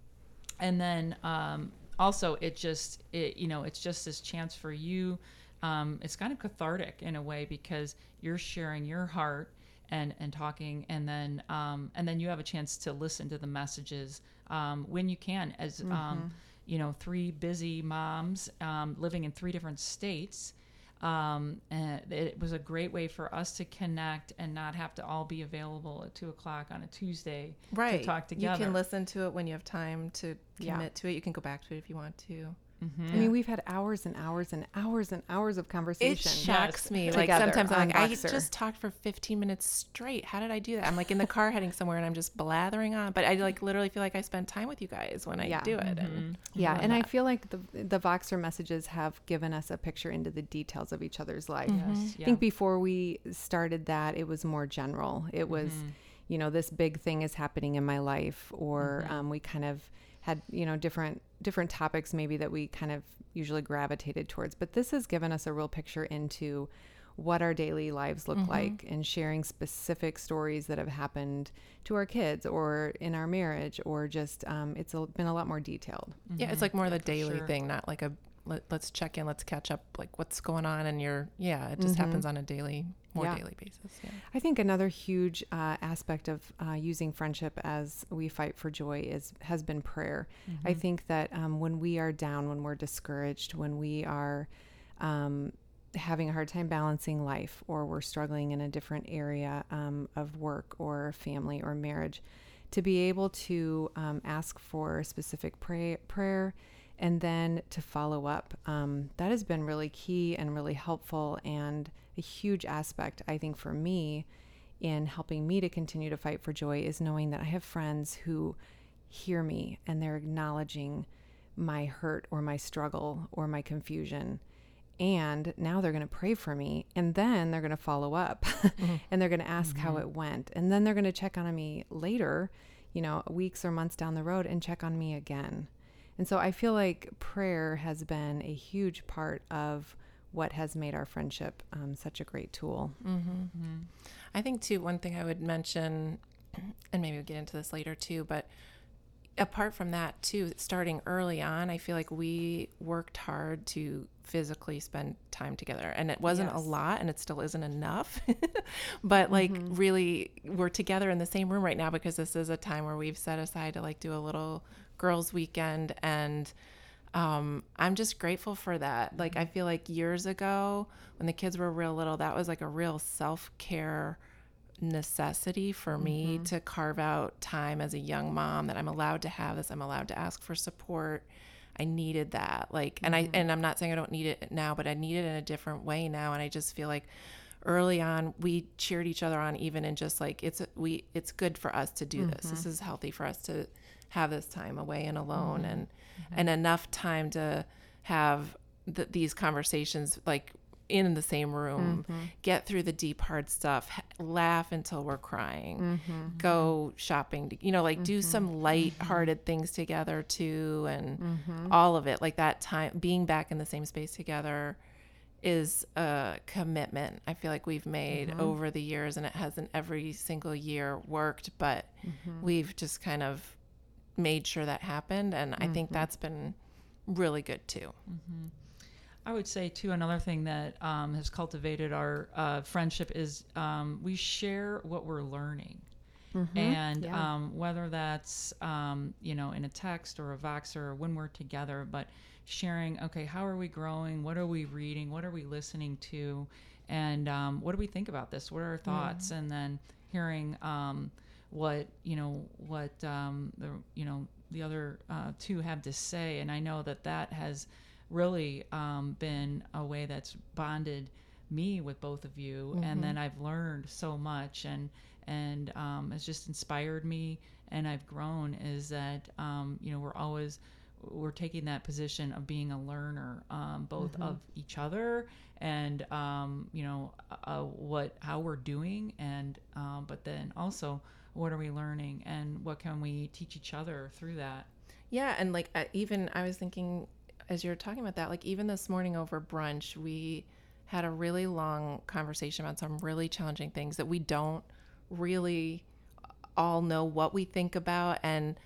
[0.60, 5.18] and then um, also it just it you know it's just this chance for you
[5.62, 9.52] um, it's kind of cathartic in a way because you're sharing your heart
[9.90, 13.38] and and talking and then um, and then you have a chance to listen to
[13.38, 16.26] the messages um, when you can as um, mm-hmm.
[16.66, 20.54] You know three busy moms um, living in three different states
[21.02, 25.04] um, and it was a great way for us to connect and not have to
[25.04, 28.00] all be available at two o'clock on a Tuesday right.
[28.00, 28.56] to talk together.
[28.58, 30.88] You can listen to it when you have time to commit yeah.
[30.94, 31.12] to it.
[31.12, 32.54] You can go back to it if you want to.
[32.82, 33.12] Mm-hmm.
[33.12, 36.12] I mean, we've had hours and hours and hours and hours of conversation.
[36.32, 37.12] It shocks me.
[37.12, 38.28] Like sometimes I'm like, Voxer.
[38.28, 40.24] I just talked for 15 minutes straight.
[40.24, 40.86] How did I do that?
[40.86, 43.12] I'm like in the car heading somewhere and I'm just blathering on.
[43.12, 45.60] But I like literally feel like I spent time with you guys when I yeah.
[45.62, 45.96] do it.
[45.96, 46.16] Mm-hmm.
[46.16, 47.04] And yeah, and that.
[47.04, 50.92] I feel like the the Voxer messages have given us a picture into the details
[50.92, 51.70] of each other's life.
[51.70, 51.94] Mm-hmm.
[51.94, 52.14] Yes.
[52.18, 52.24] Yeah.
[52.24, 55.26] I think before we started that, it was more general.
[55.32, 55.88] It was, mm-hmm.
[56.28, 59.14] you know, this big thing is happening in my life, or mm-hmm.
[59.14, 59.88] um, we kind of
[60.22, 63.02] had you know different different topics maybe that we kind of
[63.34, 66.68] usually gravitated towards but this has given us a real picture into
[67.16, 68.50] what our daily lives look mm-hmm.
[68.50, 71.50] like and sharing specific stories that have happened
[71.84, 75.46] to our kids or in our marriage or just um, it's a, been a lot
[75.46, 76.40] more detailed mm-hmm.
[76.40, 77.46] yeah it's like more of the daily sure.
[77.46, 78.12] thing not like a
[78.44, 81.80] let, us check in let's catch up like what's going on and you're yeah it
[81.80, 82.04] just mm-hmm.
[82.04, 83.36] happens on a daily more yeah.
[83.36, 88.28] daily basis yeah i think another huge uh, aspect of uh, using friendship as we
[88.28, 90.68] fight for joy is has been prayer mm-hmm.
[90.68, 94.48] i think that um, when we are down when we're discouraged when we are
[95.00, 95.52] um,
[95.94, 100.36] having a hard time balancing life or we're struggling in a different area um, of
[100.38, 102.22] work or family or marriage
[102.70, 106.54] to be able to um, ask for specific pray- prayer
[107.02, 108.54] and then to follow up.
[108.64, 113.56] Um, that has been really key and really helpful and a huge aspect, I think,
[113.56, 114.24] for me
[114.80, 118.14] in helping me to continue to fight for joy is knowing that I have friends
[118.14, 118.54] who
[119.08, 121.06] hear me and they're acknowledging
[121.56, 124.38] my hurt or my struggle or my confusion.
[125.00, 126.86] And now they're going to pray for me.
[126.94, 128.96] And then they're going to follow up mm-hmm.
[129.10, 129.86] and they're going to ask mm-hmm.
[129.86, 130.52] how it went.
[130.54, 132.50] And then they're going to check on me later,
[132.92, 135.66] you know, weeks or months down the road and check on me again.
[136.18, 139.96] And so I feel like prayer has been a huge part of
[140.32, 142.92] what has made our friendship um, such a great tool.
[143.04, 143.30] Mm-hmm.
[143.30, 143.76] Mm-hmm.
[144.34, 146.18] I think, too, one thing I would mention,
[146.92, 148.46] and maybe we'll get into this later, too, but
[149.38, 154.80] apart from that, too, starting early on, I feel like we worked hard to physically
[154.80, 155.92] spend time together.
[155.96, 156.58] And it wasn't yes.
[156.58, 158.20] a lot, and it still isn't enough.
[159.04, 159.74] but, like, mm-hmm.
[159.74, 162.96] really, we're together in the same room right now because this is a time where
[162.96, 164.64] we've set aside to, like, do a little
[165.02, 166.50] girls' weekend, and
[167.12, 169.18] um, I'm just grateful for that.
[169.18, 170.86] Like, I feel like years ago,
[171.18, 174.18] when the kids were real little, that was like a real self care
[174.80, 176.44] necessity for me mm-hmm.
[176.44, 179.70] to carve out time as a young mom that I'm allowed to have this.
[179.70, 181.24] I'm allowed to ask for support.
[181.78, 182.68] I needed that.
[182.70, 185.16] Like, and I and I'm not saying I don't need it now, but I need
[185.16, 186.32] it in a different way now.
[186.32, 187.04] And I just feel like
[187.64, 191.58] early on we cheered each other on, even in just like it's we it's good
[191.58, 192.50] for us to do this.
[192.50, 193.66] This is healthy for us to
[194.12, 195.70] have this time away and alone, mm-hmm.
[195.72, 196.34] and mm-hmm.
[196.36, 197.64] and enough time to
[198.02, 198.56] have
[198.94, 200.52] th- these conversations like
[200.88, 202.20] in the same room, mm-hmm.
[202.42, 205.98] get through the deep hard stuff, h- laugh until we're crying,
[206.36, 212.06] go shopping, to, you know, like do some light-hearted things together too and all of
[212.06, 212.20] it.
[212.20, 214.76] Like that time being back in the same space together
[215.42, 220.12] is a commitment I feel like we've made over the years and it hasn't every
[220.12, 221.86] single year worked, but
[222.42, 223.56] we've just kind of
[224.16, 226.54] made sure that happened and I think that's been
[227.06, 227.92] really good too.
[229.24, 234.00] I would say too another thing that um, has cultivated our uh, friendship is um,
[234.02, 235.80] we share what we're learning,
[236.56, 237.34] and Yeah.
[237.34, 241.28] um, whether that's um, you know in a text or a Voxer or when we're
[241.28, 242.08] together, but
[242.46, 246.44] sharing okay how are we growing, what are we reading, what are we listening to,
[246.88, 249.78] and um, what do we think about this, what are our thoughts, and then
[250.10, 251.10] hearing um,
[251.52, 256.40] what you know what um, the you know the other uh, two have to say,
[256.40, 257.66] and I know that that has
[258.10, 261.08] really um, been a way that's bonded
[261.50, 262.78] me with both of you.
[262.82, 264.64] And then i've learned so much.
[264.64, 264.88] And
[265.26, 267.38] and um, has just inspired me
[267.68, 270.58] and i've grown is that um, you know we're always
[271.10, 275.26] we're taking that position of being a learner um, both of each other
[275.60, 277.12] and um, you know
[277.44, 281.00] uh, what how we're doing and um, but then also
[281.34, 284.66] what are we learning and what can we teach each other through that?
[285.10, 287.06] Yeah, and like even I was thinking
[287.48, 290.44] as you were talking about that, like even this morning over brunch, we
[290.86, 294.62] had a really long conversation about some really challenging things that we don't
[295.10, 295.82] really
[296.56, 298.56] all know what we think about and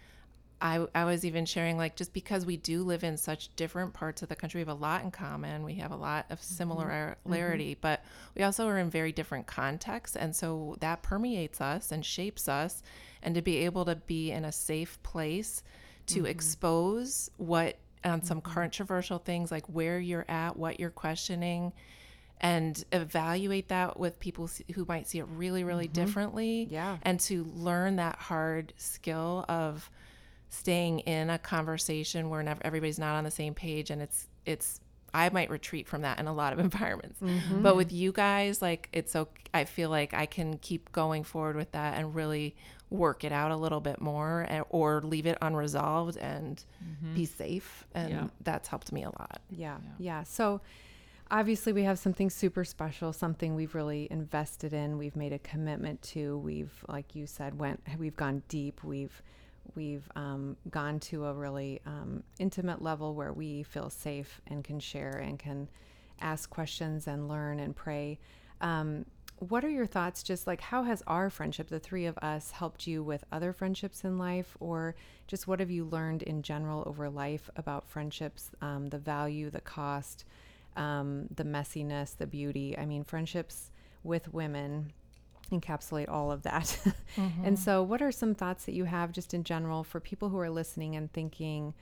[0.60, 4.22] I, I was even sharing like just because we do live in such different parts
[4.22, 5.64] of the country, we have a lot in common.
[5.64, 6.54] We have a lot of mm-hmm.
[6.54, 7.80] similarity, mm-hmm.
[7.80, 8.02] but
[8.34, 10.16] we also are in very different contexts.
[10.16, 12.82] And so that permeates us and shapes us.
[13.22, 15.62] And to be able to be in a safe place
[16.06, 16.26] to mm-hmm.
[16.26, 21.72] expose what on some controversial things like where you're at, what you're questioning,
[22.40, 26.68] and evaluate that with people who might see it really, really differently.
[26.70, 26.98] Yeah.
[27.02, 29.90] And to learn that hard skill of
[30.48, 34.80] staying in a conversation where never, everybody's not on the same page and it's it's
[35.14, 37.20] I might retreat from that in a lot of environments.
[37.20, 37.62] Mm-hmm.
[37.62, 41.56] But with you guys like it's so I feel like I can keep going forward
[41.56, 42.54] with that and really
[42.88, 47.14] work it out a little bit more and, or leave it unresolved and mm-hmm.
[47.14, 48.26] be safe and Yeah.
[48.42, 49.40] that's helped me a lot.
[49.50, 50.22] Yeah, yeah.
[50.22, 50.60] So
[51.30, 54.98] obviously we have something super special, something we've really invested in.
[54.98, 56.38] We've made a commitment to.
[56.38, 57.82] We've, like you said, went.
[57.98, 58.84] We've gone deep.
[58.84, 59.22] We've
[59.74, 64.80] we've um, gone to a really um, intimate level where we feel safe and can
[64.80, 65.68] share and can
[66.20, 68.18] ask questions and learn and pray.
[68.60, 69.04] Um,
[69.38, 70.22] what are your thoughts?
[70.22, 74.04] Just like how has our friendship, the three of us, helped you with other friendships
[74.04, 74.94] in life, or
[75.26, 79.60] just what have you learned in general over life about friendships, um, the value, the
[79.60, 80.24] cost,
[80.76, 82.78] um, the messiness, the beauty?
[82.78, 83.70] I mean, friendships
[84.02, 84.92] with women
[85.50, 86.78] encapsulate all of that.
[87.44, 90.38] and so, what are some thoughts that you have just in general for people who
[90.38, 91.74] are listening and thinking,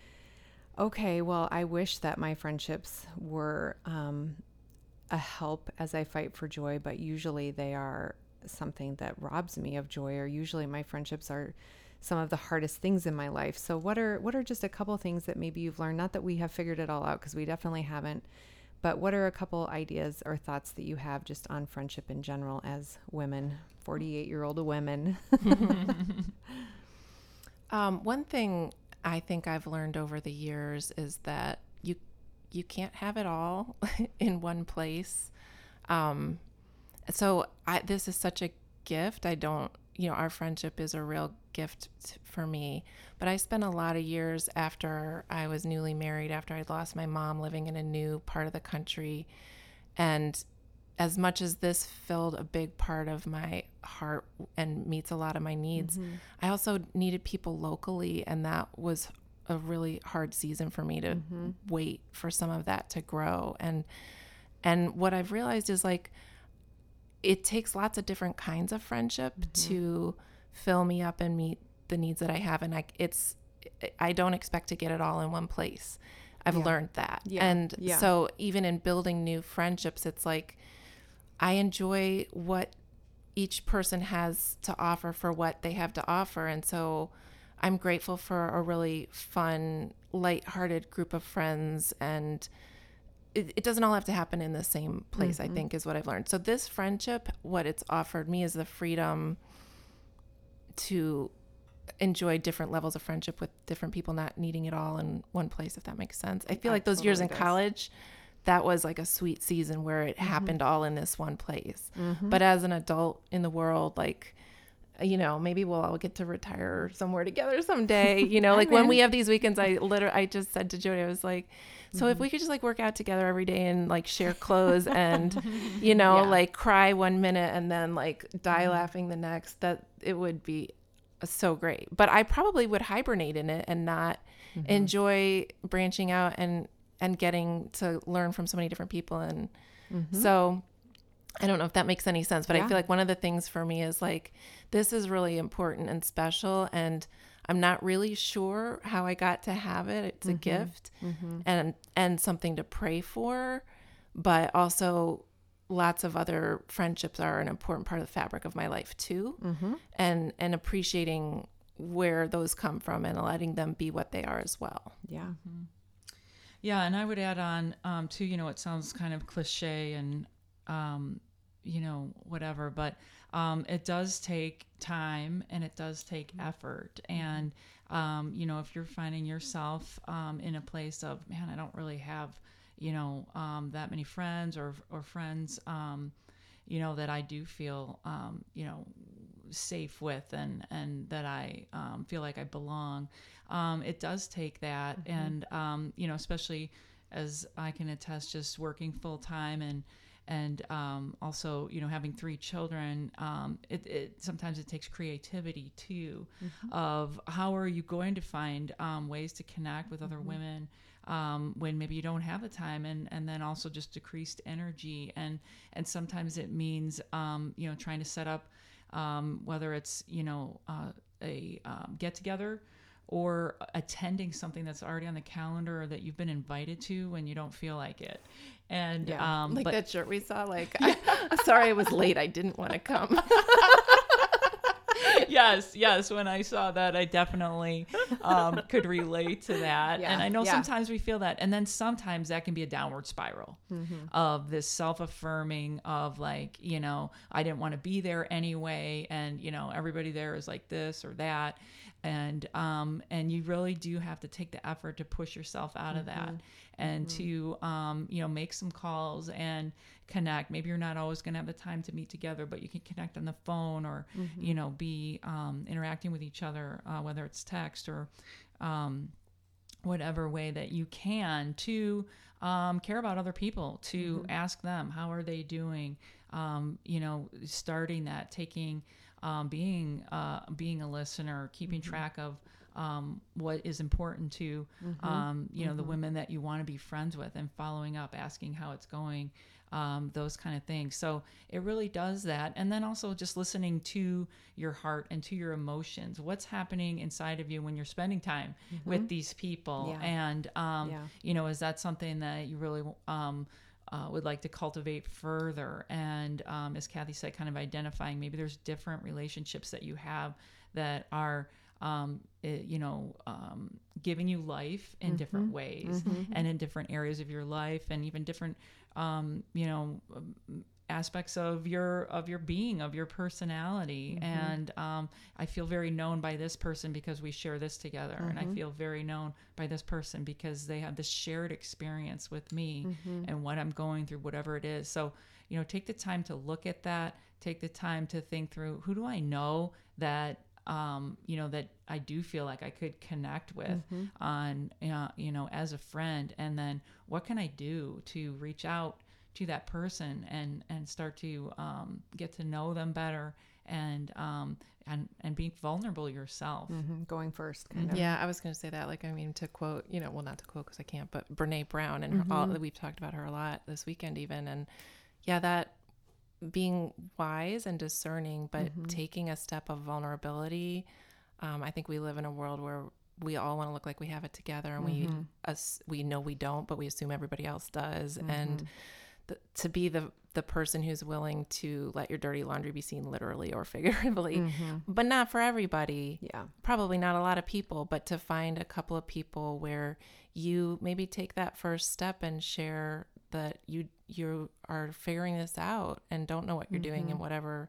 [0.78, 4.36] okay, well, I wish that my friendships were um,
[5.10, 8.14] a help as I fight for joy, but usually they are
[8.46, 11.54] something that robs me of joy, or usually my friendships are
[12.00, 13.56] some of the hardest things in my life.
[13.56, 15.96] So what are what are just a couple things that maybe you've learned?
[15.96, 18.24] Not that we have figured it all out because we definitely haven't,
[18.84, 22.22] but what are a couple ideas or thoughts that you have just on friendship in
[22.22, 25.16] general as women, 48 year old women?
[27.74, 28.72] Um, one thing
[29.04, 31.96] I think I've learned over the years is that you
[32.52, 33.74] you can't have it all
[34.20, 35.32] in one place.
[35.88, 36.38] Um,
[37.10, 38.50] so I, this is such a
[38.84, 39.26] gift.
[39.26, 41.88] I don't, you know, our friendship is a real gift
[42.24, 42.84] for me.
[43.18, 46.96] But I spent a lot of years after I was newly married, after I'd lost
[46.96, 49.26] my mom, living in a new part of the country,
[49.96, 50.42] and
[50.98, 54.24] as much as this filled a big part of my heart
[54.56, 56.14] and meets a lot of my needs, mm-hmm.
[56.40, 59.08] I also needed people locally, and that was
[59.48, 61.50] a really hard season for me to mm-hmm.
[61.68, 63.56] wait for some of that to grow.
[63.60, 63.84] And
[64.62, 66.10] and what I've realized is like
[67.24, 69.68] it takes lots of different kinds of friendship mm-hmm.
[69.68, 70.14] to
[70.52, 71.58] fill me up and meet
[71.88, 73.36] the needs that I have, and I it's
[73.98, 75.98] I don't expect to get it all in one place.
[76.46, 76.64] I've Yeah.
[76.64, 77.44] learned that, Yeah.
[77.44, 77.98] and Yeah.
[77.98, 80.56] so even in building new friendships, it's like
[81.40, 82.76] I enjoy what
[83.34, 86.46] each person has to offer for what they have to offer.
[86.46, 87.10] And so
[87.60, 92.48] I'm grateful for a really fun, light-hearted group of friends and
[93.34, 95.96] it, it doesn't all have to happen in the same place, I think is what
[95.96, 96.28] I've learned.
[96.28, 99.36] So this friendship, what it's offered me is the freedom
[100.76, 101.30] to
[102.00, 105.76] enjoy different levels of friendship with different people, not needing it all in one place,
[105.76, 106.44] if that makes sense.
[106.48, 107.36] I feel like those years in does.
[107.36, 107.90] college,
[108.44, 111.90] that was like a sweet season where it happened all in this one place.
[112.20, 114.34] But as an adult in the world, like,
[115.02, 118.22] you know, maybe we'll all get to retire somewhere together someday.
[118.22, 121.02] You know, like when we have these weekends, I literally, I just said to Jody,
[121.02, 121.48] I was like,
[121.94, 122.22] so if mm-hmm.
[122.22, 125.40] we could just like work out together every day and like share clothes and,
[125.80, 126.28] you know, Yeah.
[126.28, 128.72] like cry one minute and then like die mm-hmm.
[128.72, 130.70] laughing the next, that it would be
[131.22, 131.88] so great.
[131.94, 134.18] But I probably would hibernate in it and not
[134.56, 134.70] mm-hmm.
[134.70, 136.68] enjoy branching out and
[137.00, 139.48] and getting to learn from so many different people and
[140.12, 140.62] so
[141.40, 143.14] I don't know if that makes any sense, but I feel like one of the
[143.14, 144.32] things for me is like
[144.70, 147.06] this is really important and special and
[147.48, 150.14] I'm not really sure how I got to have it.
[150.16, 150.90] It's a gift
[151.46, 153.64] and and something to pray for,
[154.14, 155.24] but also
[155.68, 159.36] lots of other friendships are an important part of the fabric of my life too.
[159.96, 164.60] And and appreciating where those come from and letting them be what they are as
[164.60, 164.92] well.
[165.08, 165.32] Yeah.
[166.62, 168.24] Yeah, and I would add on um, too.
[168.24, 170.26] You know, it sounds kind of cliche and
[170.66, 171.20] um,
[171.64, 172.96] you know whatever, but
[173.32, 177.00] um, it does take time and it does take effort.
[177.08, 177.52] And
[177.90, 181.74] um, you know, if you're finding yourself um, in a place of man, I don't
[181.74, 182.38] really have
[182.78, 185.58] you know um, that many friends or or friends.
[185.66, 186.12] Um,
[186.66, 188.86] you know that I do feel um, you know
[189.50, 193.08] safe with and and that I um, feel like I belong.
[193.50, 196.70] Um, it does take that, and um, you know, especially
[197.12, 199.82] as I can attest, just working full time and
[200.28, 203.10] and um, also you know having three children.
[203.18, 206.26] Um, it, it sometimes it takes creativity too,
[206.72, 210.68] of how are you going to find um, ways to connect with other women.
[211.06, 215.12] Um, when maybe you don't have the time and, and then also just decreased energy
[215.16, 215.38] and
[215.74, 218.46] and sometimes it means um, you know trying to set up
[218.94, 222.62] um, whether it's you know uh, a um, get together
[223.08, 227.26] or attending something that's already on the calendar or that you've been invited to when
[227.26, 228.24] you don't feel like it
[228.70, 229.44] and Yeah.
[229.44, 230.96] um Like but that shirt we saw, like, I,
[231.44, 232.16] sorry I was late.
[232.16, 233.20] I didn't want to come.
[235.28, 236.10] yes, yes.
[236.10, 237.86] When I saw that, I definitely
[238.22, 240.00] um, could relate to that.
[240.00, 240.52] Yeah, and I know yeah.
[240.52, 241.38] sometimes we feel that.
[241.40, 243.94] And then sometimes that can be a downward spiral Mm-hmm.
[244.12, 249.06] of this self affirming, of like, you know, I didn't want to be there anyway.
[249.10, 251.58] And, you know, everybody there is like this or that.
[252.04, 255.96] And um, and you really do have to take the effort to push yourself out
[255.96, 256.28] of that
[256.78, 259.72] and to um, you know make some calls and
[260.06, 260.50] connect.
[260.50, 262.80] Maybe you're not always going to have the time to meet together, but you can
[262.80, 264.06] connect on the phone or
[264.38, 268.06] you know be um, interacting with each other, uh, whether it's text or
[268.60, 269.08] um,
[269.82, 272.04] whatever way that you can to
[272.42, 275.96] um, care about other people, to ask them how are they doing.
[276.30, 278.82] Um, you know, starting that, taking,
[279.24, 282.36] um, being uh, being a listener, keeping track of
[282.76, 284.66] um, what is important to
[285.00, 288.14] um, you know the women that you want to be friends with, and following up,
[288.16, 289.30] asking how it's going.
[289.72, 290.94] Um, those kind of things.
[290.94, 292.52] So it really does that.
[292.54, 296.20] And then also just listening to your heart and to your emotions.
[296.20, 299.96] What's happening inside of you when you're spending time with these people?
[300.00, 300.06] Yeah.
[300.06, 301.02] And, um, Yeah.
[301.22, 303.48] you know, is that something that you really um,
[303.94, 305.86] uh, would like to cultivate further?
[305.90, 310.34] And um, as Kathy said, kind of identifying maybe there's different relationships that you have
[310.74, 311.48] that are.
[311.82, 317.20] Um, it- you know, um, giving you life in different ways and in different areas
[317.20, 318.56] of your life, and even different,
[318.96, 324.18] um, you know, um, aspects of your of your being, of your personality.
[324.20, 328.38] And um, I feel very known by this person because we share this together, and
[328.38, 332.86] I feel very known by this person because they have this shared experience with me
[333.28, 334.88] and what I'm going through, whatever it is.
[334.88, 335.12] So,
[335.48, 337.16] you know, take the time to look at that.
[337.40, 341.68] Take the time to think through who do I know that um, you know that
[341.88, 343.82] I do feel like I could connect with
[344.20, 348.64] on uh, you know as a friend, and then what can I do to reach
[348.64, 348.96] out
[349.34, 353.34] to that person and and start to um, get to know them better
[353.66, 356.68] and um, and and be vulnerable yourself.
[356.70, 357.96] Mhm, Going first, kind of.
[357.98, 358.86] Yeah, I was going to say that.
[358.86, 361.34] Like, I mean, to quote, you know, well, not to quote because I can't, but
[361.34, 364.46] Brene Brown and her, all we've talked about her a lot this weekend, even.
[364.46, 364.66] And
[365.24, 365.72] yeah, that
[366.50, 370.84] being wise and discerning, but taking a step of vulnerability.
[371.40, 372.84] Um, I think we live in a world where
[373.22, 375.08] we all want to look like we have it together, and we
[375.46, 378.68] us we know we don't, but we assume everybody else does, and
[379.26, 383.08] the, to be the the person who's willing to let your dirty laundry be seen
[383.08, 384.78] literally or figuratively, Mm-hmm.
[384.88, 386.18] but not for everybody.
[386.20, 386.42] Yeah.
[386.64, 389.96] Probably not a lot of people, but to find a couple of people where
[390.32, 396.02] you maybe take that first step and share that you you are figuring this out
[396.10, 397.68] and don't know what you're doing and whatever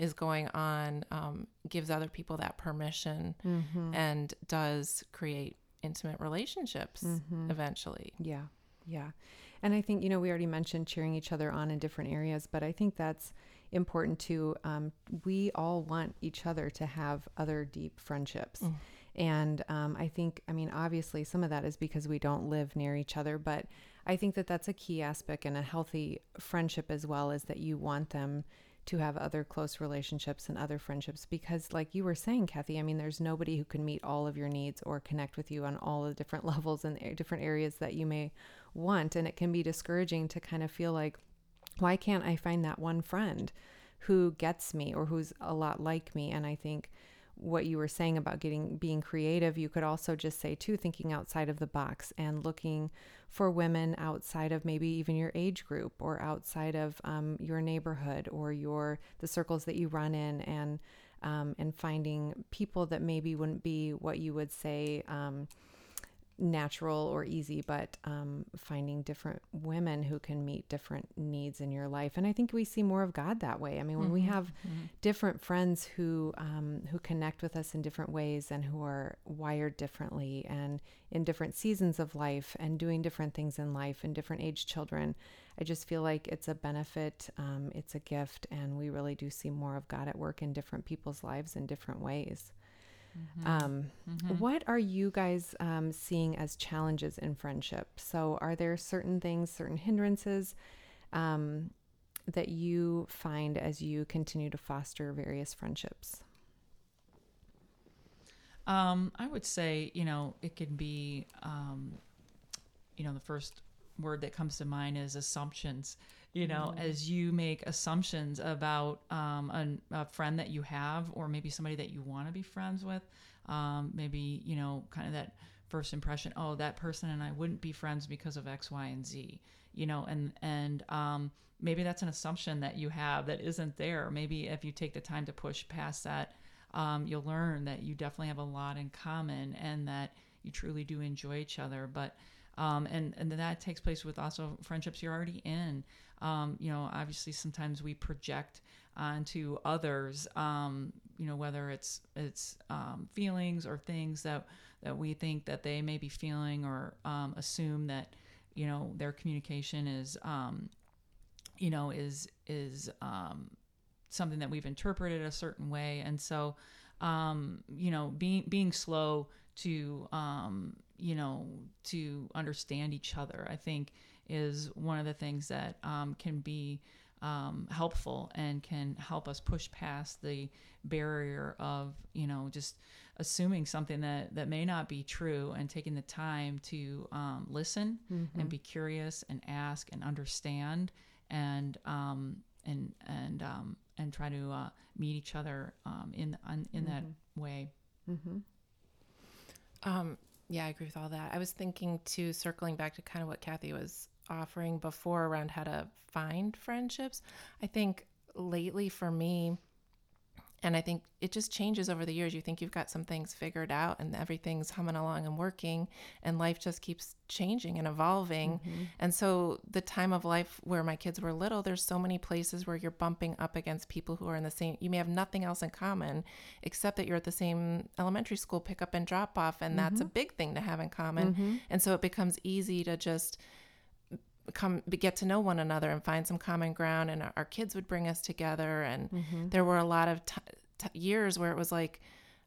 [0.00, 3.94] is going on um, gives other people that permission Mm-hmm.
[3.94, 7.52] and does create intimate relationships Mm-hmm.
[7.52, 8.12] eventually.
[8.18, 8.42] Yeah.
[8.86, 9.10] Yeah.
[9.62, 12.48] And I think, you know, we already mentioned cheering each other on in different areas,
[12.50, 13.32] but I think that's
[13.72, 14.56] important too.
[14.64, 14.92] Um,
[15.24, 18.60] we all want each other to have other deep friendships.
[18.60, 18.74] Mm.
[19.16, 22.74] And um, I think, I mean, obviously, some of that is because we don't live
[22.76, 23.66] near each other, but
[24.06, 27.58] I think that that's a key aspect in a healthy friendship as well, is that
[27.58, 28.44] you want them
[28.86, 31.26] to have other close relationships and other friendships.
[31.26, 34.36] Because, like you were saying, Kathy, I mean, there's nobody who can meet all of
[34.36, 37.94] your needs or connect with you on all the different levels and different areas that
[37.94, 38.32] you may
[38.74, 39.16] want.
[39.16, 41.16] And it can be discouraging to kind of feel like,
[41.78, 43.50] why can't I find that one friend
[44.00, 46.30] who gets me or who's a lot like me?
[46.30, 46.90] And I think
[47.40, 51.12] what you were saying about getting being creative, you could also just say too, thinking
[51.12, 52.90] outside of the box and looking
[53.30, 58.28] for women outside of maybe even your age group or outside of um, your neighborhood
[58.30, 60.78] or your the circles that you run in and
[61.22, 65.46] um, and finding people that maybe wouldn't be what you would say um,
[66.40, 71.88] natural or easy, but um, finding different women who can meet different needs in your
[71.88, 72.12] life.
[72.16, 73.78] And I think we see more of God that way.
[73.78, 74.52] I mean, when we have
[75.02, 79.76] different friends who um, who connect with us in different ways and who are wired
[79.76, 80.80] differently and
[81.10, 85.14] in different seasons of life and doing different things in life and different age children,
[85.60, 89.28] I just feel like it's a benefit, um, it's a gift, and we really do
[89.28, 92.52] see more of God at work in different people's lives in different ways.
[93.44, 93.90] Um,
[94.38, 97.88] What are you guys um, seeing as challenges in friendship?
[97.96, 100.54] So, are there certain things, certain hindrances
[101.12, 101.70] um,
[102.32, 106.22] that you find as you continue to foster various friendships?
[108.66, 111.98] Um, I would say, you know, it can be, um,
[112.96, 113.62] you know, the first
[113.98, 115.96] word that comes to mind is assumptions.
[116.32, 121.26] You know, as you make assumptions about um, an, a friend that you have, or
[121.26, 123.02] maybe somebody that you want to be friends with,
[123.46, 125.34] um, maybe, you know, kind of that
[125.66, 129.04] first impression, oh, that person and I wouldn't be friends because of X, Y, and
[129.04, 129.40] Z,
[129.74, 134.10] you know, and, and, um, maybe that's an assumption that you have that isn't there.
[134.10, 136.36] Maybe if you take the time to push past that,
[136.74, 140.12] um, you'll learn that you definitely have a lot in common and that
[140.42, 141.88] you truly do enjoy each other.
[141.92, 142.16] But
[142.60, 145.82] um, and and that takes place with also friendships you're already in.
[146.20, 148.60] Um, you know, obviously sometimes we project
[148.98, 150.28] onto others.
[150.36, 154.46] Um, you know, whether it's it's um, feelings or things that
[154.82, 158.14] that we think that they may be feeling or um, assume that
[158.54, 160.68] you know their communication is um,
[161.56, 162.90] you know is is
[164.10, 166.56] something that we've interpreted a certain way and so
[167.68, 171.46] you know being being slow to um, you know
[171.84, 173.92] to understand each other i think
[174.28, 176.80] is one of the things that um, can be
[177.22, 180.48] um, helpful and can help us push past the
[180.84, 182.78] barrier of you know just
[183.18, 187.98] assuming something that that may not be true and taking the time to um, listen
[188.38, 190.90] and be curious and ask and understand
[191.30, 196.66] and um, and and um, and try to uh, meet each other um, in on,
[196.72, 197.04] in that
[197.36, 197.70] way.
[198.10, 198.38] Mm-hmm.
[199.82, 200.18] Um,
[200.50, 201.32] yeah, I agree with all that.
[201.32, 205.52] I was thinking too, circling back to kind of what Kathy was offering before around
[205.52, 207.22] how to find friendships.
[207.62, 209.56] I think lately for me,
[210.62, 212.34] and I think it just changes over the years.
[212.34, 215.88] You think you've got some things figured out and everything's humming along and working,
[216.22, 218.58] and life just keeps changing and evolving.
[218.58, 218.82] Mm-hmm.
[218.98, 222.66] And so, the time of life where my kids were little, there's so many places
[222.66, 225.44] where you're bumping up against people who are in the same, you may have nothing
[225.44, 226.24] else in common
[226.62, 229.62] except that you're at the same elementary school pickup and drop off.
[229.62, 230.12] And that's a mm-hmm.
[230.12, 231.32] big thing to have in common.
[231.32, 231.56] Mm-hmm.
[231.70, 233.38] And so, it becomes easy to just
[234.54, 237.74] come get to know one another and find some common ground and our, our kids
[237.74, 238.82] would bring us together.
[238.82, 239.48] And mm-hmm.
[239.48, 240.40] there were a lot of t-
[240.78, 242.00] t- years where it was like